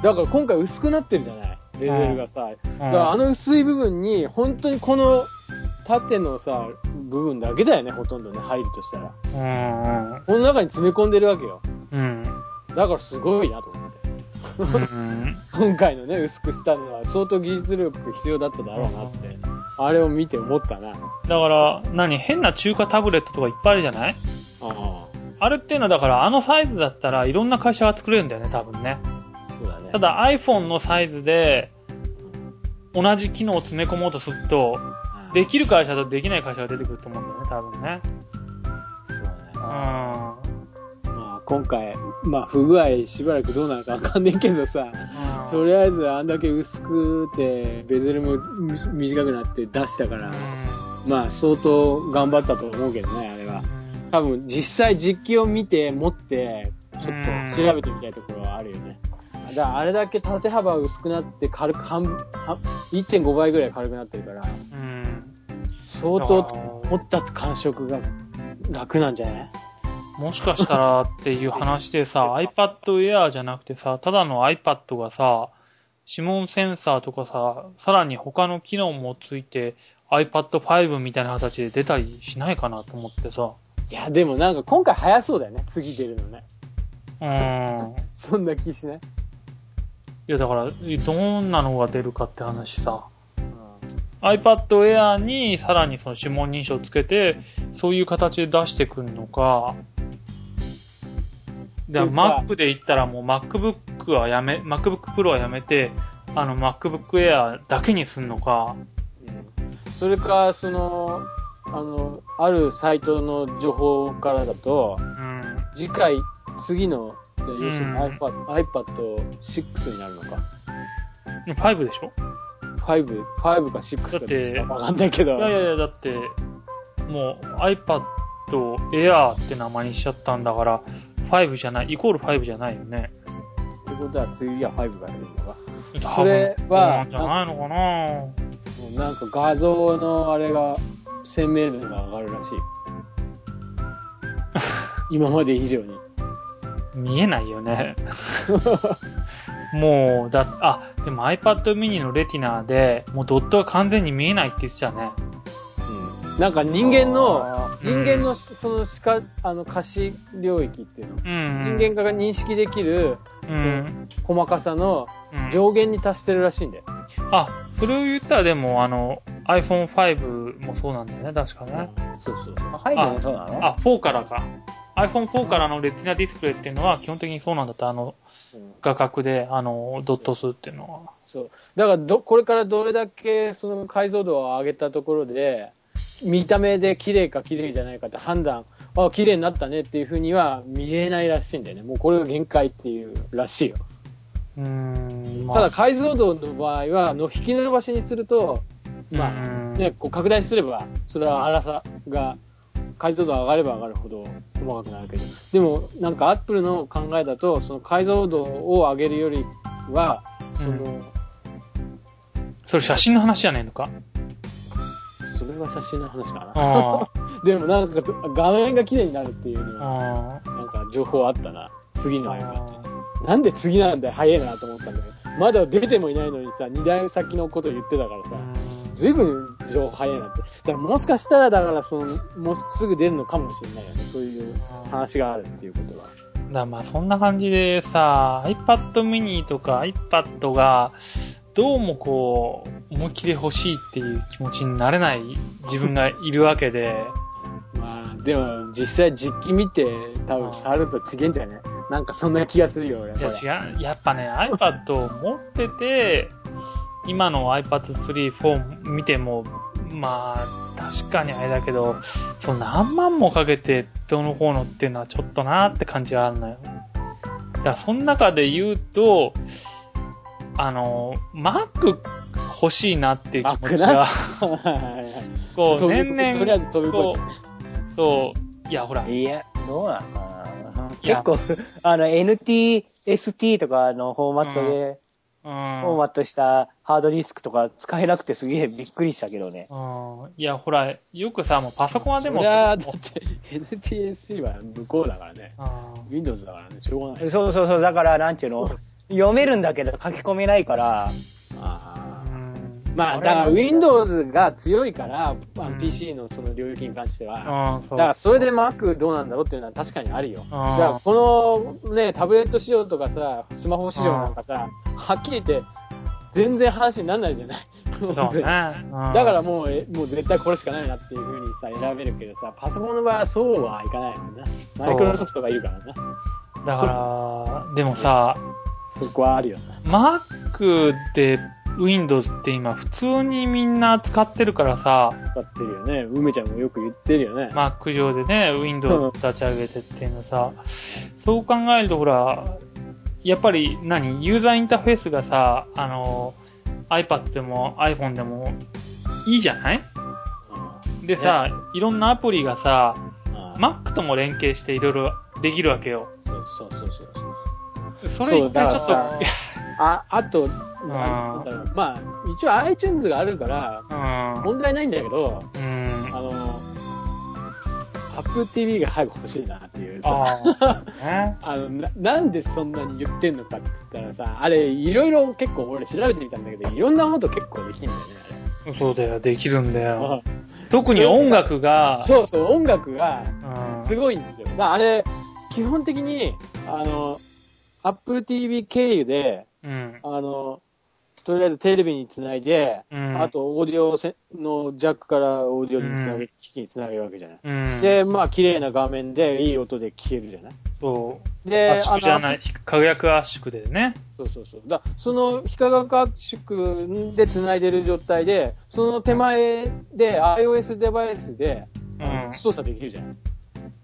[0.03, 1.59] だから今回薄くなってるじゃない？
[1.79, 2.49] ベゼルがさ。
[2.81, 5.23] あだからあの薄い部分に、本当にこの
[5.87, 6.69] 縦のさ、
[7.09, 9.05] 部分だけだよね、ほとんどね、入るとしたら。
[9.05, 11.61] うんこの中に詰め込んでるわけよ。
[11.93, 12.25] うん。
[12.75, 13.99] だからすごいなと思って。
[14.95, 15.37] うん。
[15.53, 19.39] 今回のね、薄くしたのは相当技術力必要だっただろうなって。
[19.77, 20.93] あれを見て思ったな。
[20.93, 24.15] だから、何変な中華タブレットとかいっぱいあるじゃない？
[24.63, 25.07] あ
[25.41, 28.97] あれっていうのはだからあのサイズだったらいろんな会社が作れるんだよね、多分ね。
[29.95, 31.71] ただ iPhone のサイズで
[32.95, 34.77] 同じ機能を詰め込もうとすると、
[35.33, 38.01] できる会社とできない会社が出てくると思うんだよね、多分ね。
[39.07, 39.53] そうだね。
[39.55, 39.61] うん。
[39.63, 44.91] まあ今回、まあ不具合しばらくどうなるかわかんねえけどさ、
[45.53, 50.33] とりあえずあんだけ薄くて、ベゼルもみ短くなって出したから、
[51.07, 53.63] まあ相当頑張ったと思うけどね、あれは。
[54.11, 58.99] 多分実際実機を見て、持って、ちょっと調べてみたいところはあるよね。
[59.55, 62.59] だからあれだけ縦幅薄くなって軽く半分、は
[62.93, 65.25] 1.5倍ぐらい軽くなってるから、うん。
[65.85, 67.99] 相当持った感触が
[68.71, 69.51] 楽なんじゃない？
[70.19, 75.49] もしかしたらっていう話でさ、 iPad Air じゃなくてさ、ただの iPad がさ、
[76.07, 79.75] 指紋センサーとかさ、さらに他の機能もついて
[80.11, 83.53] iPad 5みたいな形で出たりしないかなと思ってさ。
[83.91, 86.45] いや、でもなんか今回早そうだよね、次出るのね。
[87.21, 87.91] うーん。
[87.93, 89.01] い そんな気しない？
[90.27, 93.05] やだから、どんなのが出るかって話さ。
[94.23, 97.39] iPad Air にさらにその指紋認証をつけて、
[97.75, 99.75] そういう形で出してくるのか、
[101.89, 105.91] で Mac で言ったらもう MacBook MacBook はやめ、MacBook Pro はやめて、
[106.35, 108.77] あの MacBook Air だけにすんのか。
[109.95, 111.23] それか、その、
[111.67, 115.43] あの、あるサイトの情報からだと、うん。
[115.75, 116.17] 次回、
[116.59, 117.15] 次の、
[117.53, 120.37] 要するにうん iPad、iPad6 になるのか。
[121.47, 122.13] 5でしょ
[122.79, 123.07] ？5、
[123.39, 125.37] 5か6かだってわかんないけど。
[125.37, 126.15] いやいやいや、だって、
[127.09, 128.03] もう iPad
[128.93, 130.81] Air って名前にしちゃったんだから、
[131.31, 133.11] 5じゃない、イコール5じゃないよね。
[133.83, 135.57] ってことは次は5が出るのか。
[136.15, 138.35] それはじゃないのかなも
[138.93, 140.75] うなんか画像のあれが、
[141.25, 142.59] 鮮明度が上がるらしい。
[145.17, 146.04] 今まで以上に。
[146.95, 147.97] 見えないよね。
[149.75, 155.11] もう、だ、あ、でも iPad mini のレティナで、もうドットが完全に見えないって言ってたね。
[156.35, 156.39] うん。
[156.41, 161.15] なんか人間の、人間のその視覚、あの可視領域っていうの。
[161.25, 161.29] う
[161.73, 161.77] ん。
[161.77, 164.09] 人間が認識できるうん。
[164.23, 166.85] 細かさのうん上限に達してるらしいんだよ。
[167.33, 171.91] あ、それを言ったらでも、あの、iPhone5 もそうなんだよね、確かね。
[172.17, 172.55] そうそう。
[172.73, 173.59] あ5もそうなの？
[173.67, 174.43] あ、4からか。
[174.97, 177.89] iPhone4 からのレティナディスプレイっていうのは基本的にそうなんだった。
[177.89, 178.15] あの、
[178.55, 181.01] うん画角で、あの、ドット数っていうのは。
[181.27, 181.51] そう。
[181.75, 185.73] だからど、これからどれだけその解像度を上げたところで、
[186.23, 188.65] 見た目で綺麗か綺麗じゃないかって判断、
[188.97, 191.83] あ、綺麗になったねっていうふうには見えないらしいんだよね。
[191.83, 193.77] もうこれが限界っていうらしいよ。
[194.57, 198.63] うーん、まあ、ただ解像度の場合は、の引き伸ばしにすると、
[199.11, 202.37] まあ、うんね、こう拡大すれば、それは粗さが、
[202.99, 204.25] 解像度上がれば上がるほど
[204.65, 205.23] 細かくなるけど。
[205.53, 209.45] でも、なんかアップルの考えだと、その解像度を上げるより
[209.93, 210.23] は、
[210.59, 211.05] その、うん
[212.67, 213.89] それ写真の話じゃねえのか？
[215.39, 216.53] それは写真の話かな。
[216.57, 217.09] あ
[217.45, 218.01] でもなんか
[218.35, 221.71] 画面が綺麗になるっていうのあ、は、あなんか情報あったな。
[221.95, 223.27] 次のあ iPad。
[223.29, 225.15] なんで次なんだよ、早いなと思ったんだけど。
[225.39, 228.31] まだ出てもいないのにさ、2台先のこと言ってたからさ、
[228.95, 230.41] ずいぶん情報早いなって。
[230.41, 233.97] だからもしかしたら、だからその、もうすぐ出るのかもしれないよね。
[233.97, 234.55] そういう
[234.91, 236.07] 話があるっていうことは。
[236.53, 240.93] だまあそんな感じでさ、iPad mini とか iPad が、
[241.55, 245.23] どうもこう、思いっきり欲しいっていう気持ちになれない
[245.65, 246.95] 自分がいるわけで、
[247.79, 249.87] まあ、でも実際実機見て、
[250.27, 253.13] 多分触ると違えんじゃねなんかそんな気がするよ、俺。
[253.13, 256.31] いや違う、やっぱね、iPad を持ってて、
[257.07, 259.45] 今の iPad 3、4見ても、
[259.91, 261.97] まあ、確かにあれだけど、
[262.41, 266.59] その何万もかけてどうのこうのっていうのはちょっとなーって感じがあるのよ。
[266.63, 269.33] だからその中で言うと、
[270.57, 271.99] あの、Mac
[272.63, 274.07] 欲しいなっていう気持ちが、
[275.57, 278.33] こう、年とりあえ々、ず飛び越こう、そ
[278.67, 280.19] う、いや、ほら、いや、どうなのか
[280.77, 280.91] な。
[281.03, 281.39] 結構、
[281.83, 284.97] あの、NTST とかのフォーマットで、うん。
[285.45, 289.69] フォーマットしたハードディスクとか使えなくてすげえびっくりしたけどね。
[289.71, 290.33] うん。
[290.39, 295.55] いや、ほら、よくさ、もうパソコンはでも、そりゃ、だって NTSC は向こうだからね。
[295.59, 296.17] うん。
[296.17, 297.31] Windows だからね、しょうがない。
[297.31, 298.71] そうそうそう、だから、なんちゅうの、
[299.11, 301.89] 読めるんだけど書き込めないから、あー。
[301.89, 301.94] うん
[302.95, 307.81] まあ、だから Windows が強いから、まあうん PC のその領域に関しては。
[307.91, 310.41] だからそれで Mac どうなんだろうっていうのは確かにあるよ。
[310.51, 315.67] だうんからこのね、タブレット市場とかさ、スマホ市場なんかさ、はっきり言って、
[316.33, 317.59] 全然話にならないじゃない？
[317.95, 318.17] そうね。
[318.23, 324.45] うんだからもう、えもう絶対これしかないなっていう風にさ、選べるけどさ、パソコンの場合はそうはいかないもんな。
[324.79, 325.87] マイクロソフトがいるからな。
[325.87, 325.93] だ
[326.77, 328.37] から、でもさ、
[328.95, 330.19] そこはあるよな。
[330.19, 331.39] Mac で
[331.79, 336.03] Windows って今普通にみんな使ってるからさ、使ってるよね。
[336.03, 337.51] 梅ちゃんもよく言ってるよね。
[337.53, 340.53] Mac 上でね、Windows 立ち上げてっていうのさ、
[341.19, 342.59] そう考えるとほら、
[343.23, 344.25] やっぱり何？
[344.25, 346.35] ユーザーインターフェースがさ、あの、
[346.91, 348.53] iPad でも iPhone でも
[349.27, 349.81] いいじゃない？
[351.03, 352.95] でさ、いろんなアプリがさ、
[353.27, 356.09] うん、Mac とも連携していろいろできるわけよ。
[356.27, 358.27] そうそうそうそう。
[358.27, 358.97] それ一回ちょっと、
[359.79, 360.49] あ、あと、
[360.89, 362.01] なんだろうまあ、
[362.37, 363.83] 一応 iTunes があるから、
[364.37, 364.43] うん。
[364.45, 366.11] 問題ないんだけど、うん。
[366.15, 366.33] あの、
[368.17, 370.25] Apple TV が早く欲しいなっていうさ。
[371.43, 377.93] あのな、なんでそんなに言ってんのかって言ったらさ、あれ、いろいろ結構俺調べてみたんだけど、いろんなこと結構できるんだ
[378.71, 380.23] よね、そうだよ、できるんだあよ。
[380.25, 380.33] れ。
[380.71, 383.25] 特に音楽が、そうそう、音楽が
[383.77, 384.47] うんすごいんですよ。
[384.47, 385.05] だからあれ、
[385.51, 386.35] 基本的に、
[386.67, 387.19] あの、
[387.83, 389.99] Apple TV 経由で、うん。
[390.03, 390.61] あの、
[391.25, 393.21] とりあえずテレビにつないで、うん。
[393.21, 397.39] あ、とオーディオせのジャックからオーディオにつなげ、う機器につなげるわけじゃない。
[397.43, 397.81] うん。
[397.81, 400.53] で、まあ、綺麗な画面でいい音で聞けるじゃない。
[400.79, 401.49] そう。
[401.49, 403.95] で、圧縮じゃない、輝く圧縮でね。
[404.19, 404.63] そうそうそう。
[404.67, 411.65] だその非化学圧縮で繋いでる状態で、その手前で iOS デバイスで、
[411.99, 412.35] うん。
[412.35, 413.17] 操作できるじゃん。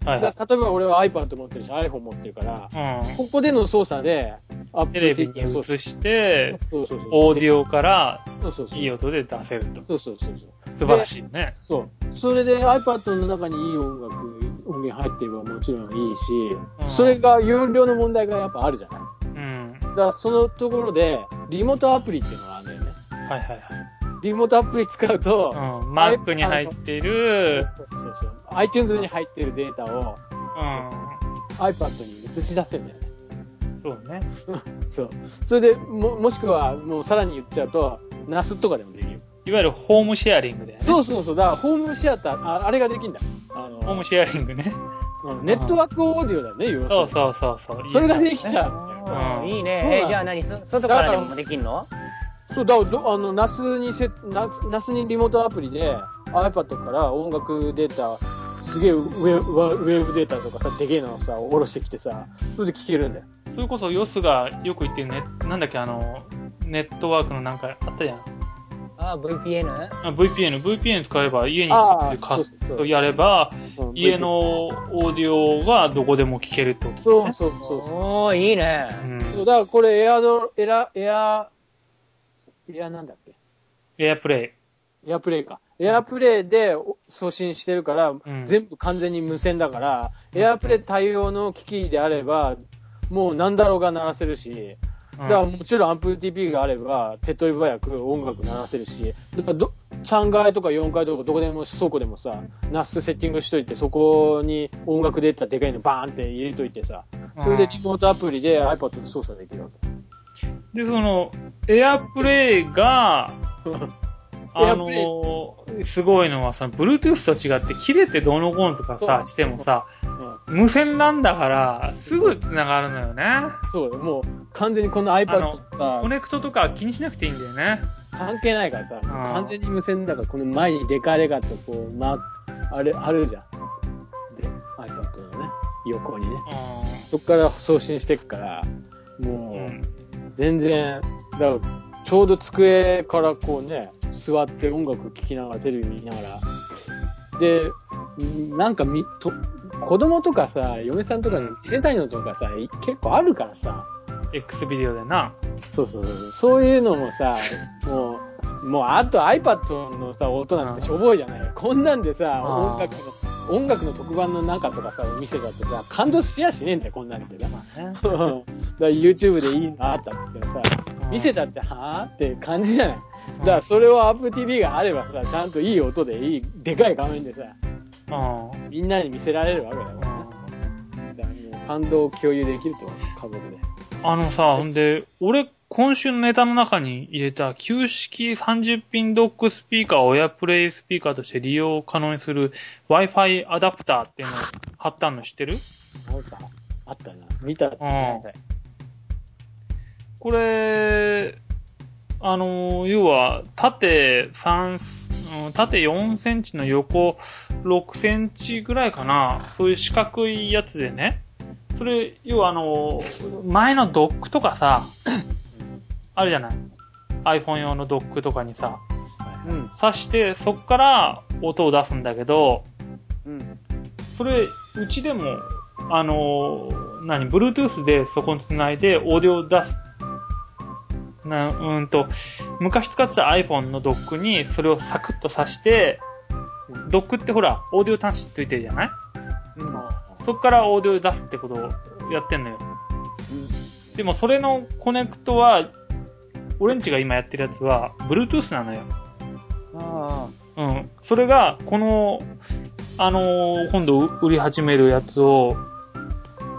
[0.05, 0.35] はいはい。
[0.35, 2.69] だ例えば俺は iPad 持ってるし iPhone 持ってるから、
[3.01, 3.17] うん。
[3.17, 4.35] ここでの操作で、
[4.73, 5.45] アップテレビに映
[5.79, 7.09] して、そうそうそう。
[7.13, 8.79] オーディオからそうそうそう。
[8.79, 9.83] いい音で出せると。
[9.89, 10.79] そうそうそうそう。
[10.79, 11.55] 素晴らしいね。
[11.61, 12.17] そう。
[12.17, 14.17] それで iPad の中にいい音楽、
[14.67, 16.33] 音源入ってればもちろんいいし、
[16.83, 19.01] うんそれが有料の問題がやっぱあるじゃない。
[19.35, 19.73] うん。
[19.81, 22.91] だからそのところで、リモートアプリっていうのがあるんだよね。
[23.11, 24.00] はいはいはい。
[24.23, 25.93] リモートアプリ使うと、うん。
[25.93, 28.33] Mac に入っている、そうそうそう。
[28.53, 31.65] iTunes に入ってるデータをうん。
[31.65, 33.11] iPad に映し出せるんだよね。
[33.83, 34.21] そうね。
[34.89, 35.11] そう。
[35.47, 39.21] それで、も、もしくは、もうさらに言っちゃうと、NAS とかでもできる。
[39.47, 40.85] いわゆるホームシェアリングだよね。
[40.85, 41.37] そうそうそう。
[41.37, 43.21] だから、ホームシアター、ああれができるんだ。
[43.55, 44.73] あの、ホームシェアリングね。
[44.75, 45.01] うん
[45.43, 46.89] ネットワークオーディオだよね、要するに。
[46.89, 47.89] そうそうそうそう。
[47.91, 49.43] それができちゃう。
[49.43, 50.03] うんいいね。
[50.05, 50.43] え、じゃあ何？
[50.43, 51.87] そ外からでもできんの？
[52.55, 55.97] そう、だからど、あの、NAS にせ、NAS NAS にリモートアプリで
[56.33, 58.19] iPad から音楽データ、
[58.63, 63.27] すげえウェウェブデータとかさ、でけえのをさ、下ろしてきてさ、それで聴けるんだよ。
[63.55, 66.23] それこそヨスがよく言ってるね、なんだっけあの、
[66.67, 68.21] ネットワークのなんかあったじゃん。
[68.97, 69.69] あ、VPN?
[69.69, 77.33] あ VPN、VPN 使えば家にああかそうそうそうやれば、うん家のオーディオがどこでも聞けるってことそうね。
[77.33, 77.79] そうそうそう。
[77.95, 78.89] おー、いいね。
[79.03, 79.21] うん。
[79.35, 81.49] そうだからこれエアド、エラ、エア、
[82.69, 83.35] エアなんだっけ？
[83.99, 84.55] エアプレ
[85.07, 85.61] エアプレイか。
[85.79, 92.57] エアプレイでお送信してるから、ん全部完全に無線だから、エアプレイ対応の機器であれば、
[93.09, 94.77] もう何だろうが鳴らせるし、イ。
[95.19, 99.73] だからもちろんアンプ TP があれば、手っ取り早く音楽鳴らせるし、だからど
[100.05, 107.05] 3階とか4階とかどこでも倉庫でもさ、ナスセッティングしといて、そこに音楽データでかいのバーンって入れといてさ、
[107.43, 109.89] それでリモートアプリで iPad で操作できるわけ。
[110.75, 111.31] で、その、
[111.69, 113.33] エアプレイが、
[114.53, 120.11] あの、すごいのはさ、Bluetooth と違って切れてどうのこうのとかさ、してもさ、うん
[120.51, 123.25] 無線なんだから、すぐ繋がるのよね。
[123.73, 127.81] そうだよ、もう完全にこの iPad さコ、ネクトとか気にしなくていいんだよね。
[128.11, 132.19] 関係ないからさ、完全に無線だから、この前にデカデカとこう、ま、
[132.73, 133.43] あれ、あるじゃん。
[134.43, 135.51] で、iPad のね、
[135.87, 136.37] 横にね。
[137.07, 138.63] そっから送信してくから、
[139.21, 139.50] もうん。
[139.50, 139.50] う、
[140.35, 141.01] 全然、
[141.33, 141.59] だから、
[142.05, 146.41] ちょうど机からこうね、座って音楽聴きながら、テレビ見ながら。
[147.39, 147.71] で、
[148.25, 149.33] んなんかみ、と、
[149.81, 153.87] 子供とかさ、嫁さんとかに見せたいのとかさ、い結構あるからさ、
[154.33, 155.33] X ビデオでな。
[155.73, 156.33] そうそうそう。
[156.33, 157.37] そういうのもさ、
[157.87, 158.21] も
[158.63, 167.49] う、もうあと iPad のさ、音なんてしょぼいじゃないこんなんでさ、音楽の、音楽の特番の中とかさ、見せたってさ、感動しやしねえんだよ、こんなんてさ。
[167.49, 168.41] だか
[168.87, 170.63] ら YouTube でいいのあったっつってさ、
[171.11, 172.99] 見せたってはぁって感じじゃない
[173.41, 177.43] だからそれを Apple TV があればさ、ちゃんといい音でいい、でかい画面でさ、
[178.11, 178.71] うん。
[178.71, 180.03] みんなに見せられるわけだからね。
[181.17, 183.41] だからもう感動を共有できると思う、家族で。
[184.03, 192.53] あのさ、ほんで、俺、今週のネタの中に入れた、旧式30ピンドックスピーカーを親プレイスピーカーとして利用可能にする
[192.89, 194.39] Wi-Fi アダプターっていうのを
[194.79, 195.55] 貼ったの知ってる？
[196.87, 197.27] あったな。
[197.41, 197.67] 見た。
[197.69, 197.77] うん。
[200.21, 201.39] これ、
[202.21, 204.73] あの、要は、縦3、
[205.47, 207.17] うん縦4センチの横
[207.63, 209.55] 6センチぐらいかな。
[209.57, 211.23] そういう四角いやつでね。
[211.77, 213.01] それ、要はあの、
[213.45, 214.83] 前のドックとかさ、
[216.15, 216.53] あるじゃない
[217.25, 218.77] ?iPhone 用のドックとかにさ、
[219.49, 219.67] うん。
[219.79, 222.65] 挿して、そっから音を出すんだけど、
[223.25, 223.59] うん。
[224.13, 224.43] それ、
[224.77, 225.23] うちでも、
[225.89, 226.69] あの、
[227.05, 229.75] 何、Bluetooth でそこにつないで、オーディオを出す。
[231.25, 232.07] な、うーんと、
[232.61, 236.01] 昔使ってた iPhone のドックにそれをサクッと挿して、
[236.89, 238.91] ドックってほら、オーディオ端子ついてるじゃない？
[240.25, 241.59] そっからオーディオを出すってことを
[242.13, 242.59] やってんのよ。
[243.97, 245.69] でもそれのコネクトは、
[246.59, 248.83] 俺んちが今やってるやつは、Bluetooth なのよ。
[249.75, 250.91] あうん。
[251.03, 252.21] それが、この、
[252.99, 255.57] あのー今度売り始めるやつを、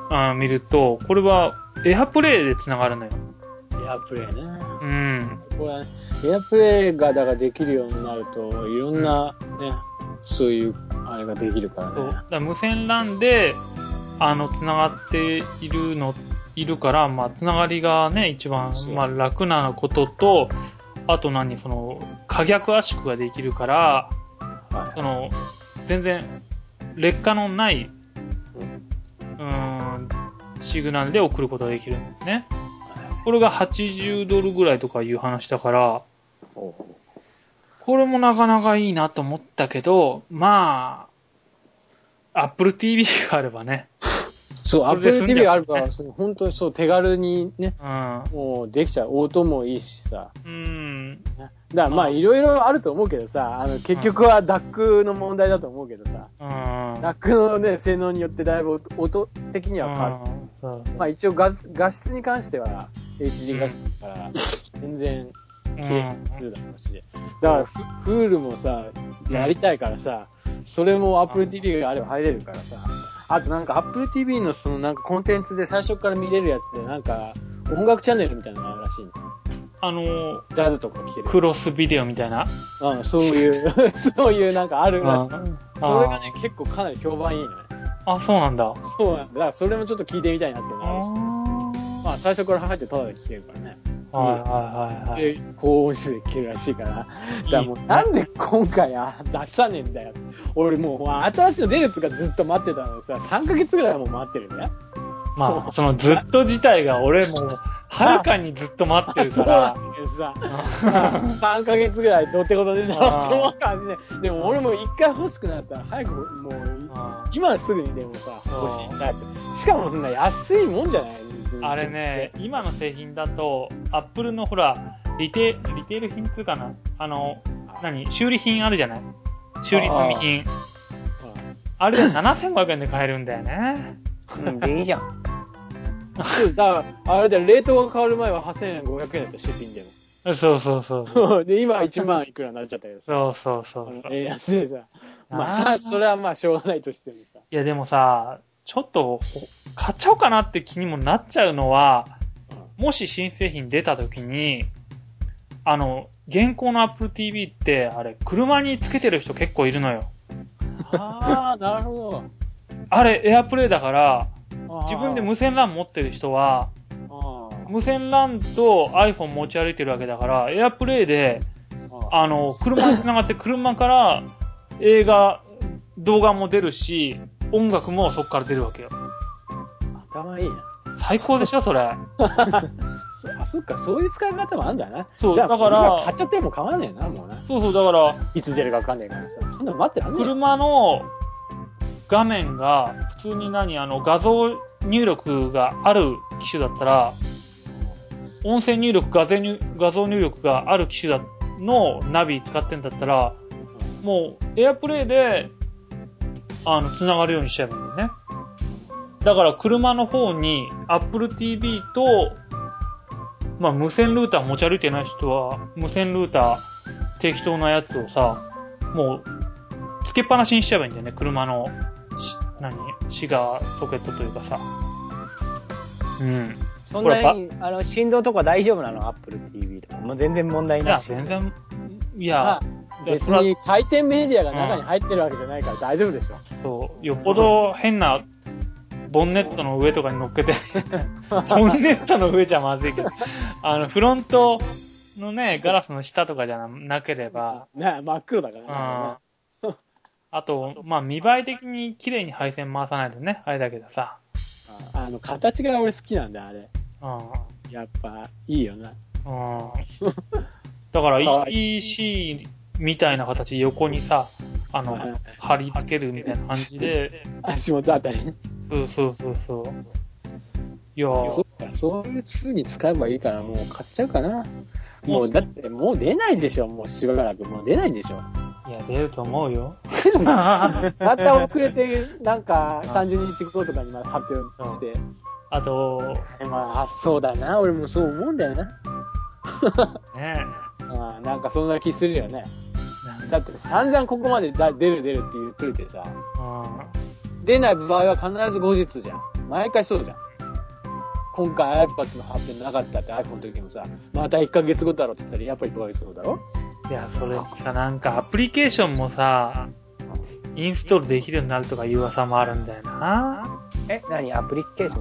[0.09, 1.55] あー見ると、これは、
[1.85, 3.11] エアプレイで繋がるのよ。
[3.91, 4.41] エアプレイね。
[4.81, 5.39] うん。
[5.57, 5.83] これは、
[6.25, 9.73] エアプレイがだからできるようになると、いろんなね、
[10.23, 10.73] そういう、
[11.05, 12.05] あれができるからそう。
[12.05, 12.17] ねだ。
[12.21, 13.53] から無線 LAN で、
[14.19, 16.13] あの、繋がっているの
[16.55, 20.49] いるから、まあ、つながりがね、一番まあ、楽なことと、
[21.07, 24.09] あと何、その、可逆圧縮ができるから、
[24.71, 25.29] はその、
[25.87, 26.43] 全然、
[26.95, 27.89] 劣化のない、
[29.39, 30.09] うーん、
[30.61, 32.47] シグナルで送ることができるんですね。
[33.23, 36.01] これが80ドルぐらいとかいう話だから、
[36.55, 41.07] これもなかなかいいなと思ったけど、ま
[42.33, 43.87] あ、Apple TV があればね、
[44.63, 48.23] そう、Apple TV があるから、そう本当にそう、手軽にね、うん。
[48.31, 49.09] もうできちゃう。
[49.11, 50.29] 音もいいしさ。
[50.45, 51.00] うん。
[51.37, 56.47] だからまあ、いろいろあると思うけどさ、あの、結局は DAC の問題だと思うけどさ、うん。
[57.01, 60.31] DAC のね、性能によってだいぶ音的には変わる。
[60.31, 60.41] うん
[60.97, 62.87] まあ一応画質画質に関しては
[63.19, 64.31] HD 画質だから、
[64.79, 65.23] 全然
[65.75, 67.03] 綺麗にするだろうし。
[67.41, 68.85] だからフ、フールもさ、
[69.29, 70.27] やりたいからさ、
[70.63, 72.77] それも Apple TV があれば入れるからさ、
[73.27, 77.33] あとなんか Apple TV のそのなんかコンテンツで最初から見れるやつでなんか
[77.71, 79.11] 音楽チャンネルみたいなのがあるらしいの。
[79.83, 80.03] あの、
[80.53, 81.27] ジャズとか聴ける。
[81.27, 82.45] クロスビデオみたいな。
[82.81, 83.53] うん、そういう、
[84.15, 85.33] そういうなんかあるらしい。
[85.33, 87.55] うんそれがね、結構かなり評判いいのね。
[88.05, 88.71] あ、そうなんだ。
[88.97, 89.33] そうなんだ。
[89.33, 92.03] だからそれもちょっと聞いてみたいなっていうのあるし。
[92.03, 93.77] まあ最初から入ってタダで聞けるからね。
[94.11, 95.21] はいはいはいはい。
[95.33, 96.89] で、高音質で聴けるらしいから。
[96.89, 97.07] だか
[97.51, 100.13] らもう、なんで今回あ出さねえんだよ。
[100.53, 104.69] 俺もう、新しいの出るやつがずっと待ってたのにさ、3ヶ月ぐらいもう待ってるんだよ。
[105.37, 107.57] まあ、そのずっと自体が俺も、
[107.93, 109.73] はるかにずっと待ってるそうからなん。
[109.75, 114.21] だけどさ、3ヶ月ぐらいどうってことねえだろうって思うかもしれない。
[114.21, 116.53] でも俺も一回欲しくなったら、早くもう、
[117.33, 119.57] 今すぐにでもさ、欲しいタイプ。
[119.57, 121.11] しかもそんな安いもんじゃない
[121.63, 124.77] あれね、今の製品だと、アップルのほら、
[125.19, 127.37] リテ、リテール品つうかなあの、
[127.83, 129.01] 何修理品あるじゃない？
[129.63, 130.43] 修理済み品。
[131.77, 133.97] あれで7500円で買えるんだよね。
[134.45, 135.01] うん、でいいじゃん。
[136.23, 139.85] そ うだから、あれだよ、冷凍が変わる前は8500円だった、出品で
[140.33, 141.19] そうそうそう。
[141.29, 141.43] も。
[141.45, 143.05] で、今は1万いくらになっちゃったけどさ。
[143.05, 144.13] そうそうそうそう。
[144.13, 144.85] ええ安いさ。
[145.29, 147.39] まあそれはまあしょうがないとしてもさ。
[147.49, 149.19] いやでもさ、ちょっと、ほ
[149.73, 152.05] 買っちゃおうかなって気にもなっちゃうのは、
[152.77, 154.65] もし新製品出た時に、
[155.63, 160.11] あの、現行の Apple TV って、あれ、車につけてる人結構いるのよ。
[160.91, 162.23] ああ、なるほ
[162.89, 164.40] あれ、AirPlay だから、ど。
[164.83, 166.69] 自分で無線 LAN 持ってる人は、
[167.09, 171.41] あ無線 LAN と iPhone 持ち歩いてるわけだから、AirPlay で、
[172.11, 174.23] ああの、車に繋がって車から
[174.79, 175.41] 映画、
[175.97, 177.19] 動画も出るし、
[177.51, 178.89] 音楽もそこから出るわけよ。
[180.09, 180.63] 頭いいな。
[180.97, 181.89] 最高でしょ、それ。
[182.17, 182.25] そ
[183.39, 185.07] あ、そっか、そういう使い方もあるんだな。
[185.15, 187.35] そうじゃあ、だから今買っちゃっても買わねえな、もうな。
[187.35, 189.35] そうそう、だから、いつ出るかわかんねえからさ。
[189.57, 190.25] そんなの待ってらんねえよ。
[190.25, 191.01] 車の
[192.11, 197.13] 画面が普通に何、あの、画像入力がある機種だったら、
[198.43, 201.23] 音声入力、画像入力がある機種だ
[201.59, 203.33] のナビ使ってんだったら、
[204.03, 205.49] もう、AirPlay で、
[206.65, 208.13] あの、繋がるようにしちゃえばいいんだよね。
[209.23, 212.33] だから、車の方に Apple TV と、
[213.59, 218.41] まあ、無線ルーター持ち歩いてない人は、無線ルーター適当なやつをさ、
[218.95, 219.23] もう、
[220.05, 221.67] つけっぱなしにしちゃえばいいんだよね、車の、
[222.61, 222.75] 何？
[223.09, 224.59] シガーソケットというかさ。
[226.21, 226.55] うん。
[226.83, 229.97] そんなに、あの、振動とか大丈夫なの ?Apple TV とか。
[229.97, 231.07] もう全然問題いや、ないし。
[231.07, 231.53] 全然、
[232.17, 232.61] いまやあ、
[233.05, 236.35] 別に回転メディアが中に入ってるわけじゃないから大丈夫でしょ。
[236.63, 238.19] そう、よっぽど変な、
[239.09, 240.53] ボンネットの上とかに乗っけて、
[241.49, 243.09] ボンネットの上じゃまずいけど、
[243.61, 244.59] あの、フロント
[245.17, 249.17] のね、ガラスの下とかじゃなければ、 ね真っ黒だからあね。
[250.33, 254.17] あと、まあ、見栄え的に綺麗に配線回さないとね、あれだけどさ。
[254.93, 256.69] あの、形が俺好きなんだよ、あれ。
[257.01, 258.91] うやっぱ、いいよな。
[258.91, 258.93] ん。
[258.93, 259.71] うん。
[260.91, 262.47] だから、ETC
[262.79, 264.29] みたいな形横にさ、
[264.71, 268.33] あのはい、貼り付けるみたいな感じで、足元あたり。
[268.69, 269.65] そうそうそうそう。
[270.95, 274.45] いやーそっか、そういう風に使えばいいから、もう買っちゃうかな。
[275.05, 277.43] もう、だって、もう出ないでしょ、もうしばらく。
[277.43, 278.40] もう出ないでしょ。
[278.71, 279.75] いや、出ると思うよ。
[280.23, 284.93] また遅れて、なんか、30日後とかにまた発表して。
[285.49, 286.15] あと、
[286.49, 287.59] まあ、そうだな。
[287.59, 288.63] 俺もそう思うんだよな。
[290.15, 290.45] ね
[290.79, 292.43] ああなんかそんな気するよね。
[293.29, 296.03] だって散々ここまでだ出る出るって言っといてさ、
[296.39, 297.45] うん。
[297.45, 299.21] 出ない場合は必ず後日じゃん。
[299.49, 300.17] 毎回そうじゃん。
[301.33, 306.39] 今回 iPad の発表なかったって iPhone の時もさ、また1ヶ月後だろって言ったらやっぱり1ヶ月後だろ
[306.91, 309.69] いや、それさ、なんかアプリケーションもさ、
[310.57, 313.61] インストールできるようになるとかいう噂もあるんだよな。
[313.87, 314.33] え、何？
[314.33, 314.99] アプリケーショ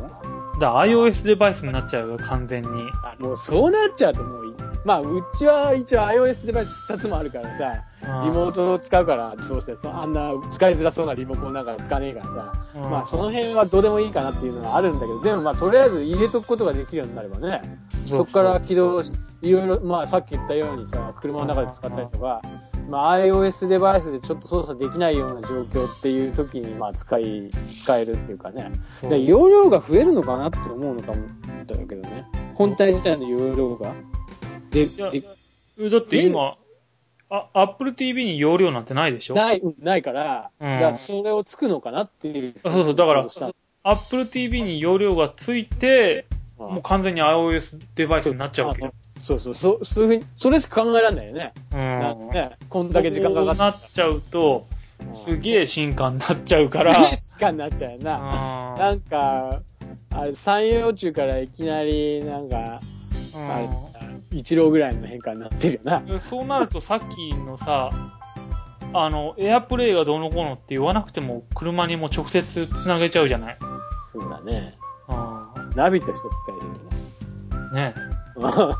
[0.56, 0.60] ン？
[0.60, 2.68] だ iOS デバイスになっちゃうよ、完全に。
[3.02, 4.39] あもうそうなっちゃうともう
[4.84, 7.84] まあ、うちは一応 iOS デバイス2つもあるからさ、
[8.24, 19.12] リモートを使うから、どうせそあんな使いづらそうなリモコンなんか使わねえからさ、うんまあその辺はどうでもいいかなっていうのはあるんだけど、でもまあとりあえず入れとくことができるようになればね、そこから起動し、
[19.42, 22.40] いろいろ、まあさっき言ったようにさ、車の中で使ったりとか、
[22.88, 28.72] まあ iOS デバイスでちょっと操作できないような状況っていう時にまあ使い、使えるっていうかね。
[29.02, 31.26] で容量が増えるのかなって思うのかも
[31.66, 32.26] だけどね。
[32.54, 33.92] 本体自体の容量が。
[34.70, 35.22] で、やで
[35.78, 36.56] えだって今、
[37.30, 39.34] あ、Apple TV に容量なんてないでしょ？
[39.34, 42.54] ない、うんないから、うんだからそれをつくのかなっていう。
[42.64, 43.50] あそうそうだから想像した
[43.82, 48.92] Apple TV に容量がついて、うんもう完全に iOS デバイスになっちゃうわけよ。
[49.18, 51.54] そうそう、そう、そういうふうに、それしか考えられないよね。
[51.72, 52.28] うん。
[52.28, 53.58] ね、こんだけ時間かかって。
[53.60, 54.66] なっちゃうと、
[55.14, 58.74] すげえ進化になっちゃうから、すげえ時間になっちゃうよな。
[58.74, 59.62] あなんか、
[60.10, 62.78] あれ、山陽中からいきなり、なんか、
[63.34, 63.68] あれ、
[64.32, 66.02] 一郎ぐらいの変化になってるよな。
[66.08, 67.90] うんそうなるとさっきのさ、
[68.92, 73.58] あの、エアプレイがどうのこうのって言わなくても車にも直接繋げちゃうじゃない？
[74.12, 74.76] そうだね。
[75.08, 77.94] あナビとして使えるーね
[78.36, 78.78] よな。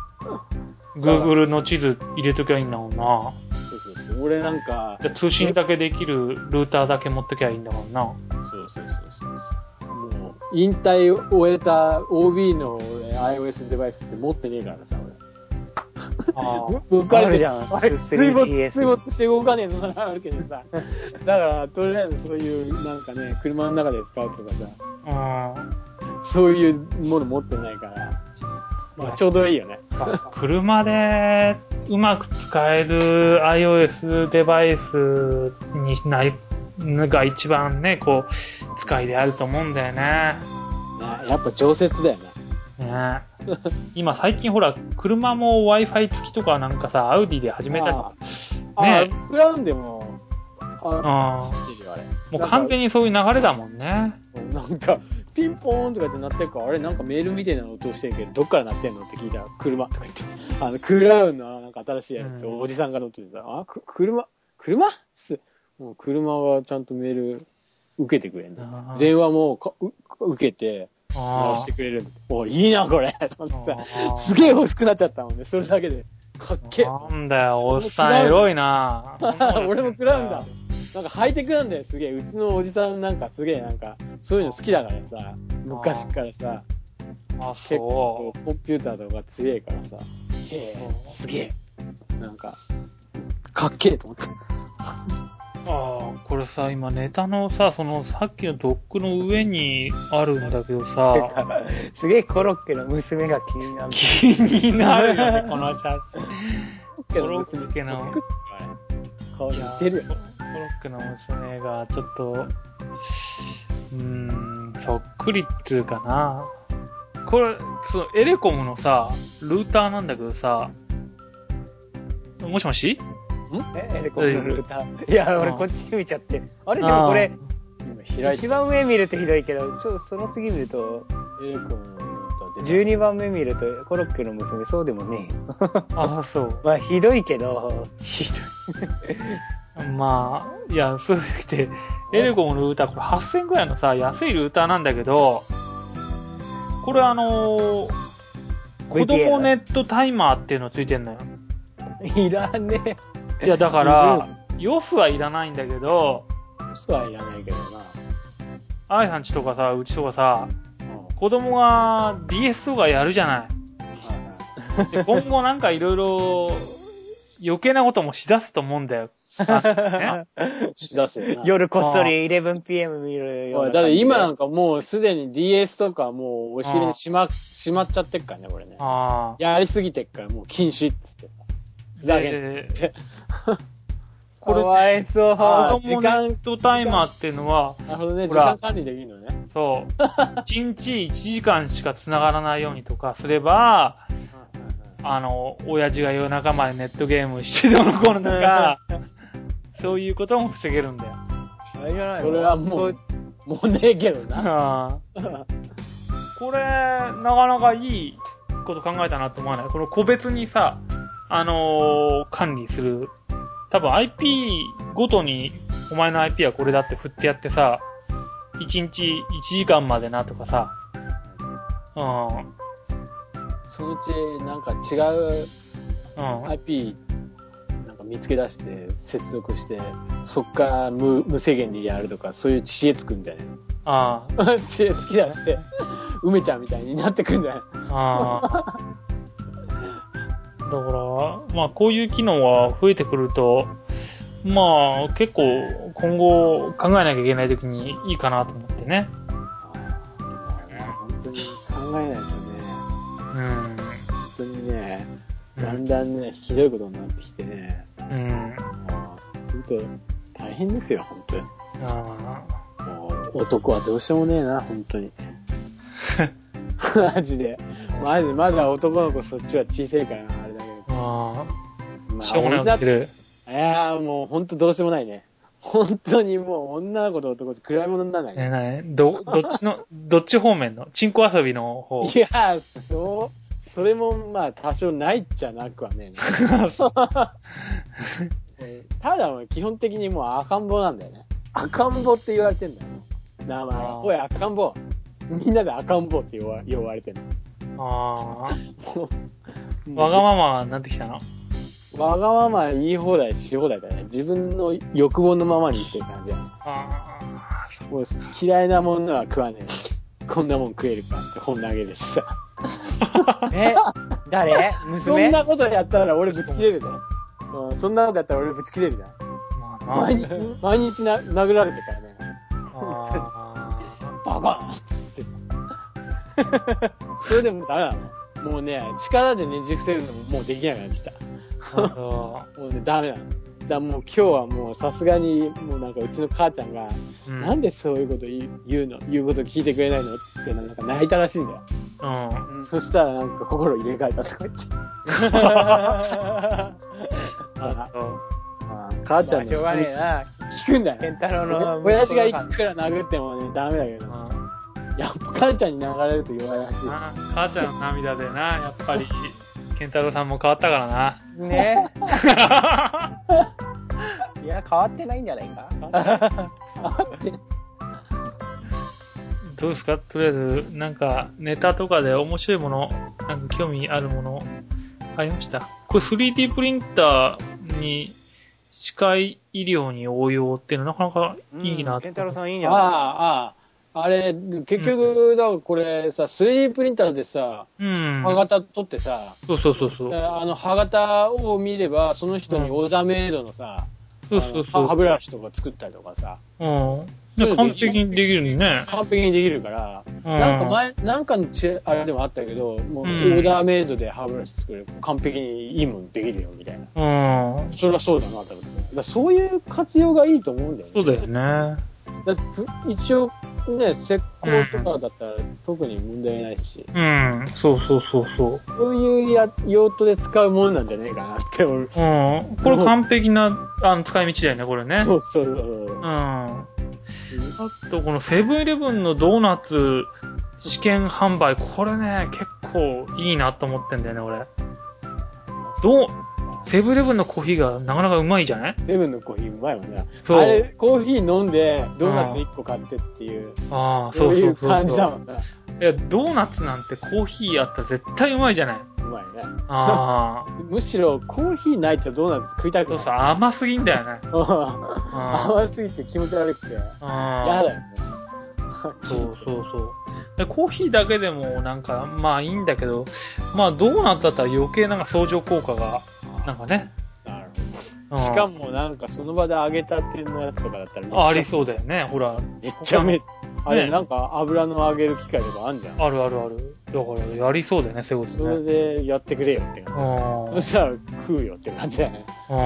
[0.97, 2.97] Google の地図入れときゃいいんだもんな。
[2.97, 4.25] そうそうそう。
[4.25, 8.03] 俺なんか、で通信だけできるルーターだけ持ってきゃいいんだもんな。
[8.31, 8.87] そうそうそう
[9.81, 10.19] そう。
[10.19, 12.85] もう、引退を終えた OB の俺
[13.17, 15.30] iOS デバイスって持ってねえからさ、俺。
[16.35, 20.63] あー浮かれるじゃんあれ 3GS 水没、水没して動かねえのがあるけどさ。
[21.25, 26.25] だから、とりあえずそういう、なんかね、車の中で使うとかさ、うん。
[26.25, 28.11] そういうもの持ってないから、
[28.97, 29.81] まあちょうどいいよね。
[30.33, 31.57] 車で
[31.89, 36.35] うまく使える iOS デバイスになり、
[36.79, 40.01] が一番ね、こう、使いであると思うんだよね。
[40.01, 42.17] ねやっぱ常設だよ
[42.79, 42.87] ね。
[42.87, 43.30] ね
[43.95, 48.03] 今最近ほら、車も Wi-Fi 付きとかなんかさ、アウディで始めたりね。
[48.77, 50.17] あ、クラウンでも、
[50.83, 51.51] あ、あ。
[52.31, 54.15] もう完全にそういう流れだもんね。
[54.53, 55.01] なんか、
[55.35, 60.23] ピンポーンとかって鳴ってるから、あれなんかメールみたいなの音してるけど、どっから鳴ってんのって聞いたら、車とか言って。
[60.61, 62.61] あの、クラウンのなんか新しいやつ、うん。
[62.61, 64.27] おじさんが乗っててさ、あ、く車
[64.59, 64.89] 車？
[65.15, 65.41] つ
[65.79, 67.47] もう車がちゃんとメール
[67.99, 69.93] 受けてくれんだ電話もかう
[70.33, 72.07] 受けて、あ回してくれる。
[72.29, 73.15] お、いいな、これ。
[74.17, 76.05] すげえ欲しくなっちゃったもんね、それだけで。
[76.39, 76.85] かっけえ。
[76.87, 79.19] なんだよ、おっさんエロいな
[79.69, 80.43] 俺もクラウンだ。
[80.95, 82.13] なんかハイテクなんだよ、すげえ。
[82.13, 85.35] うちのおじさんなんかすげえなんか、そういうの好きだからさ、
[85.65, 86.63] 昔からさ、
[87.39, 91.53] あ、結構そコンピューターとか強いからさ、へえそう、すげえ。
[92.21, 92.57] なんか、
[93.53, 94.60] かっけえと思った。
[94.81, 95.21] う。
[95.69, 101.15] ああ、これさ、今ネタのさ、そのさっきのドックの上にあるんだけどさ、
[101.93, 103.91] すげえコロッケの娘が気になる。
[103.91, 105.81] 気になるよね、この写
[106.13, 107.21] 真。
[107.21, 108.23] コロッケのそっくり
[109.37, 110.03] 顔似てるよ。
[110.05, 116.45] コロッケの娘がちょっと、うーん、そっくりっていうかな。
[117.27, 119.11] これ、そう、エレコムのさ、
[119.43, 120.71] ルーターなんだけどさ、
[122.43, 122.99] もしもし？
[123.75, 125.11] え、エレコムのルーター。
[125.11, 126.43] いや、俺こっち見ちゃって。
[126.67, 127.33] あれでもこれ、
[128.35, 131.07] 一番上見るとひどいけど、ちょ、その次見ると、
[131.43, 131.77] エレコムの
[132.61, 135.87] 歌出12番目見るとコロッケの娘、そうでもねえよ。
[135.97, 136.59] あ、そう。
[136.63, 139.89] まあ、ひどいけど、ひどい。
[139.89, 141.69] まあ、いや、そうじゃなくて、
[142.13, 145.43] エレコムのルーター、これ8000ぐらいのさ、安いルーターなんだけど、
[146.85, 148.11] これあのー
[148.91, 151.19] 子供ネットタイマーっていうのついてんのよ。
[152.17, 152.97] いらねえ。
[153.43, 154.29] いや、だから、
[154.59, 156.27] ヨスはいらないんだけど、
[156.73, 157.81] 嘘はいらないけどな。
[158.89, 160.49] アイさんちとかさ、うちとかさ、
[161.17, 163.49] 子供が DS とかやるじゃない。
[164.93, 166.57] で今後なんかいろいろ
[167.45, 169.11] 余計なこともしだすと思うんだよ。
[169.41, 170.27] ね、
[170.75, 171.43] し出すよな。
[171.45, 173.71] 夜こっそり 11pm 見るような感じで。
[173.71, 178.77] おいだって今なんかもうすでに DS とかもうお尻にしま、しまっちゃってっからね、これね。
[178.79, 181.29] あやりすぎてっからもう禁止っつって。
[182.01, 182.03] あ。
[182.03, 182.93] ふざけんっつって。
[184.43, 185.37] かわいそう。
[185.39, 189.47] あ子供ネットタイマーっていうのは、なるほどね、時間管理できるのね。
[189.53, 193.97] そう、 1日1時間しか繋がらないようにとかすれば、
[195.03, 198.79] あの、親父が夜中までネットゲームしてどの子のとか、
[199.81, 201.13] そういうことも防げるんだよ。
[201.83, 202.97] あれじゃないのそれはもう、
[203.47, 204.99] もうねえけどな。
[206.39, 206.59] これ、
[207.23, 208.19] なかなかいい
[208.65, 209.67] こと考えたなと思わない？
[209.69, 210.79] この個別にさ、
[211.31, 213.09] あのー管理する。
[213.71, 214.51] 多分 IP
[214.95, 215.53] ごとに、
[215.93, 217.81] お前の IP はこれだって振ってやってさ、
[218.61, 220.71] 1日1時間までなとかさ、
[221.97, 222.03] うん。
[223.71, 223.99] そのう
[224.41, 225.47] ち、なんか違う
[226.17, 226.49] うん。
[226.49, 226.97] IP
[227.87, 229.79] なんか見つけ出して、接続して、
[230.25, 233.47] そっから無無制限でやるとか、そういう知恵つくんじゃね
[233.85, 235.59] あえの 知恵つき出して、
[236.25, 237.63] 梅ちゃんみたいになってくんじゃない？
[237.91, 238.41] あ。
[238.43, 238.79] ああ。
[240.71, 243.67] だから、まあこういう機能が増えてくると、
[244.45, 245.43] まあ結構
[245.95, 249.09] 今後考えなきゃいけない時にいいかなと思ってね。
[250.19, 252.25] 本当に考えないとね、
[253.35, 253.77] うん。
[253.77, 253.77] 本
[254.37, 255.07] 当にね、
[255.59, 258.29] うんだんだんね、ひどいことになってきてね、うん。
[258.29, 258.51] もう
[259.53, 261.43] 本当大変ですよ、本当に。
[261.83, 265.11] あもう男はどうしようもねえな、本当に。
[267.15, 267.59] マジで。
[268.03, 270.40] マジで、まだ男の子そっちは小さいからな、
[271.01, 271.47] あ。
[272.19, 272.23] あ。
[272.23, 273.09] しょうがないことしてる。
[273.49, 275.25] いやーもう本当どうしようもないね。
[275.61, 278.45] 本当にもう女の子と男って比べ物にならないね。
[278.45, 280.89] え、なにど、どっちの、 どっち方面の？
[280.93, 282.03] チンコ遊びの方？
[282.05, 286.13] いやー、そう、それもまあ多少ないっちゃなくはね
[288.59, 291.27] え ーただ基本的にもう赤ん坊なんだよね。
[291.53, 292.89] 赤ん坊って言われてんだよ。
[293.47, 293.77] 名前。
[293.93, 294.75] おい赤ん坊。
[295.29, 297.23] みんなで赤ん坊って呼ば呼ばれてんの。
[297.79, 298.57] ああ。
[299.95, 301.19] わがままになってきたの？
[301.99, 304.05] わがまま言い放題し放題だね。
[304.05, 306.43] 自分の欲望のままに生きてる感じだね。
[306.65, 307.19] あ
[307.91, 308.05] もう
[308.41, 309.67] 嫌いなものは食わねえ。
[310.27, 312.25] こんなもん食えるかって本投げるしさ。
[313.53, 313.75] え
[314.29, 314.73] 誰？
[314.73, 316.87] そん娘なことやったら俺ぶち切れるぜ。
[317.53, 319.05] うん、そんなことやったら俺ぶち切れるぜ。
[319.05, 319.85] あ。
[319.85, 320.29] まあな毎日、
[320.63, 322.17] 毎日な殴られてるからね。
[322.73, 323.41] あ
[324.25, 324.81] バカっ
[325.17, 325.25] て。
[327.27, 328.20] それでもダメなの。
[328.45, 331.13] もうね、力でねじ伏せるのももうできなくなってきた。
[331.97, 333.25] もうね、ダメなの。
[333.69, 336.89] だもう今日はもうさすがに、もうなんかうちの母ちゃんが、
[337.29, 338.27] うんなんでそういうこと
[338.67, 338.99] 言うの？
[339.09, 340.15] 言うこと聞いてくれないの？
[340.15, 341.63] ってなんか泣いたらしいんだよ。
[342.57, 342.65] うん。
[342.65, 344.67] そしたらなんか心入れ替えたとか言って。
[347.61, 348.21] あそう。
[349.05, 350.25] 母ちゃんのしょうがねえな。
[350.67, 351.01] 聞くんだよ。
[351.01, 351.83] ケンタロウの。
[351.85, 354.13] 親父がいくら殴ってもね、ダメだけど、うん
[355.01, 356.87] やっぱ母ちゃんに流れると弱いらしい。
[356.87, 359.07] な母ちゃんの涙でな、やっぱり、
[359.79, 361.23] ケンタロウさんも変わったからな。
[361.39, 361.87] ね。
[364.45, 365.69] いや、変わってないんじゃないか。
[369.59, 369.97] どうですか？
[369.99, 372.91] とりあえず、なんか、ネタとかで面白いもの、
[373.29, 374.43] なんか興味あるもの、
[375.17, 375.69] ありました？
[375.89, 378.13] これ 3D プリンターに、
[378.71, 382.83] 歯科医療に応用っていうのはなかなかいいなうんケンタロウさんいいんじあゃない？
[382.83, 383.55] あ、ああ、あ
[384.09, 384.35] れ、
[384.67, 388.23] 結局、だからこれさ、3D プリンターでさ、うん。
[388.25, 390.15] 歯型取ってさ、そうそうそうそう。
[390.15, 393.87] あの、歯型を見れば、その人にオーダーメイドのさ、
[394.29, 396.65] そうそうあの歯そブラシとか作ったりとかさ、う。
[396.65, 396.69] う
[397.03, 397.07] ん。
[397.37, 398.85] で完璧にできるのにね。
[398.87, 400.39] 完璧にできるから、うん。
[400.39, 407.61] なんか前、なんかのちあれでもあったけど、もうオうんーダーメイドで歯ブラシ作る、完璧にいいもんできるよ、みたいな。
[407.61, 407.73] うん。
[407.77, 408.97] それはそうだな、と思って。
[408.97, 410.93] だそういう活用がいいと思うんだよね。
[410.95, 411.77] そうだよね。
[412.27, 412.37] だ
[412.89, 413.31] 一応、
[413.77, 414.23] ね、石膏
[414.71, 417.47] とかだったら特に問題ないし、うん。
[417.55, 418.61] そうそうそうそう。
[418.67, 421.79] そういうや用途で使うもんなんじゃねえかなって思う。
[421.79, 422.57] うん。
[422.63, 424.99] これ完璧な、あの、使い道だよね、これね。
[424.99, 425.55] そうそうそう。
[425.55, 426.05] うん。
[426.05, 426.67] あ
[427.91, 430.05] と、このセブンイレブンのドーナツ
[430.59, 434.47] 試験販売、これね、結構いいなと思ってんだよね、俺。
[435.83, 436.07] どう、
[436.65, 438.77] セブンイレブンのコーヒーがなかなかうまいじゃない？
[438.87, 440.05] セブンのコーヒーうまいもんな。
[440.23, 445.35] そうあれ、コーヒー飲んで、ドーナツ1個買ってっていう、ああ、そそうういう感じだそもんな。
[445.35, 445.37] う。
[445.83, 448.77] いや、ドーナツなんてコーヒーやったら絶対うまいじゃない？
[449.03, 449.43] うまいね。
[449.69, 450.51] ああ。
[450.71, 452.99] むしろ、コーヒーないとドーナツ食いたくない。
[452.99, 454.21] そうそう、甘すぎんだよね。
[454.33, 457.87] 甘すぎて気持ち悪くて、あ嫌だよね。
[458.83, 459.91] そうそうそう。
[460.37, 463.05] でコーヒーだけでもなんか、まあいいんだけど、
[463.55, 466.01] まあドーナツだったら余計なんか相乗効果が、
[466.47, 466.91] なんかね。
[467.25, 467.47] なる
[468.11, 468.23] うんほど。
[468.25, 472.05] しかもなんかその場で揚げたてのやつとかだったらあありそうだよね。
[472.05, 473.21] ほら、めっちゃめ、
[473.65, 476.03] あれねなんか油の揚げる機械とかあんじゃん。
[476.03, 476.77] あるあるある。
[476.87, 478.73] だからやりそうだよね、そういうこそれとね。
[478.73, 480.63] でやってくれよって感うんじ。
[480.63, 480.93] そしたら
[481.29, 482.25] 食うよって感じだよね。
[482.49, 482.57] うん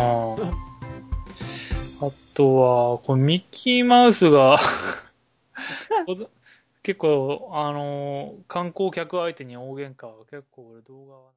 [2.00, 4.56] あとは、このミッキーマウスが
[6.84, 11.30] 結構、あの観光客相手に大喧嘩は結構俺動画は。